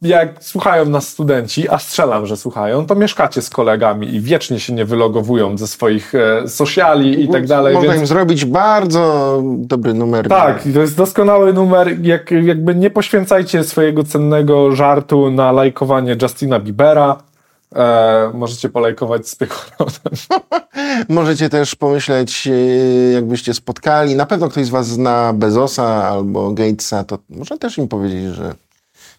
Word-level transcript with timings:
jak 0.01 0.43
słuchają 0.43 0.85
nas 0.85 1.07
studenci, 1.07 1.69
a 1.69 1.79
strzelam, 1.79 2.25
że 2.25 2.37
słuchają, 2.37 2.85
to 2.85 2.95
mieszkacie 2.95 3.41
z 3.41 3.49
kolegami 3.49 4.15
i 4.15 4.21
wiecznie 4.21 4.59
się 4.59 4.73
nie 4.73 4.85
wylogowują 4.85 5.57
ze 5.57 5.67
swoich 5.67 6.15
e, 6.15 6.47
sociali 6.47 7.23
i 7.23 7.29
tak 7.29 7.47
dalej. 7.47 7.73
Można 7.73 7.91
więc... 7.91 8.01
im 8.01 8.07
zrobić 8.07 8.45
bardzo 8.45 9.43
dobry 9.57 9.93
numer. 9.93 10.27
Tak, 10.27 10.63
to 10.73 10.81
jest 10.81 10.97
doskonały 10.97 11.53
numer. 11.53 12.05
Jak, 12.05 12.31
jakby 12.31 12.75
nie 12.75 12.89
poświęcajcie 12.89 13.63
swojego 13.63 14.03
cennego 14.03 14.75
żartu 14.75 15.31
na 15.31 15.51
lajkowanie 15.51 16.15
Justina 16.21 16.59
Biebera. 16.59 17.17
E, 17.75 18.31
możecie 18.33 18.69
polajkować 18.69 19.27
z 19.27 19.35
Piechorodem. 19.35 20.13
możecie 21.09 21.49
też 21.49 21.75
pomyśleć, 21.75 22.47
e, 22.47 22.51
jakbyście 23.13 23.53
spotkali, 23.53 24.15
na 24.15 24.25
pewno 24.25 24.49
ktoś 24.49 24.65
z 24.65 24.69
was 24.69 24.87
zna 24.87 25.33
Bezosa 25.33 26.09
albo 26.09 26.51
Gatesa, 26.51 27.03
to 27.03 27.17
można 27.29 27.57
też 27.57 27.77
im 27.77 27.87
powiedzieć, 27.87 28.35
że 28.35 28.53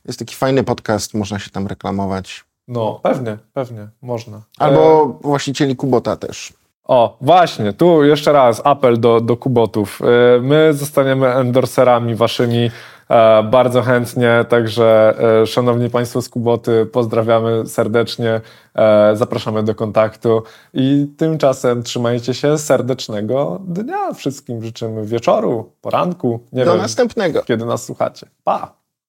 jest 0.05 0.19
taki 0.19 0.35
fajny 0.35 0.65
podcast, 0.65 1.15
można 1.15 1.39
się 1.39 1.51
tam 1.51 1.67
reklamować. 1.67 2.45
No, 2.69 3.01
pewnie, 3.03 3.39
pewnie, 3.53 3.89
można. 4.03 4.43
Albo 4.59 5.03
e... 5.03 5.23
właścicieli 5.23 5.77
Kubota 5.77 6.17
też. 6.17 6.53
O, 6.91 7.17
właśnie, 7.21 7.73
tu 7.73 8.05
jeszcze 8.05 8.33
raz 8.33 8.63
apel 8.65 9.01
do, 9.01 9.21
do 9.21 9.37
Kubotów. 9.37 10.01
E, 10.03 10.41
my 10.41 10.75
zostaniemy 10.75 11.27
endorserami 11.27 12.15
waszymi 12.15 12.71
e, 13.09 13.43
bardzo 13.43 13.83
chętnie, 13.83 14.45
także 14.49 15.15
e, 15.43 15.47
szanowni 15.47 15.91
państwo 15.91 16.23
z 16.23 16.29
Kuboty, 16.29 16.87
pozdrawiamy 16.87 17.67
serdecznie, 17.67 18.41
zapraszamy 19.15 19.63
do 19.63 19.75
kontaktu 19.75 20.43
i 20.75 21.07
tymczasem 21.17 21.83
trzymajcie 21.83 22.35
się 22.35 22.59
serdecznego 22.59 23.61
dnia. 23.65 24.13
Wszystkim 24.13 24.65
życzymy 24.65 25.07
wieczoru, 25.07 25.73
poranku, 25.81 26.41
nie 26.53 26.65
do 26.65 26.73
wiem, 26.73 26.81
następnego. 26.81 27.43
kiedy 27.43 27.65
nas 27.65 27.85
słuchacie. 27.85 28.27
Pa! 28.45 28.80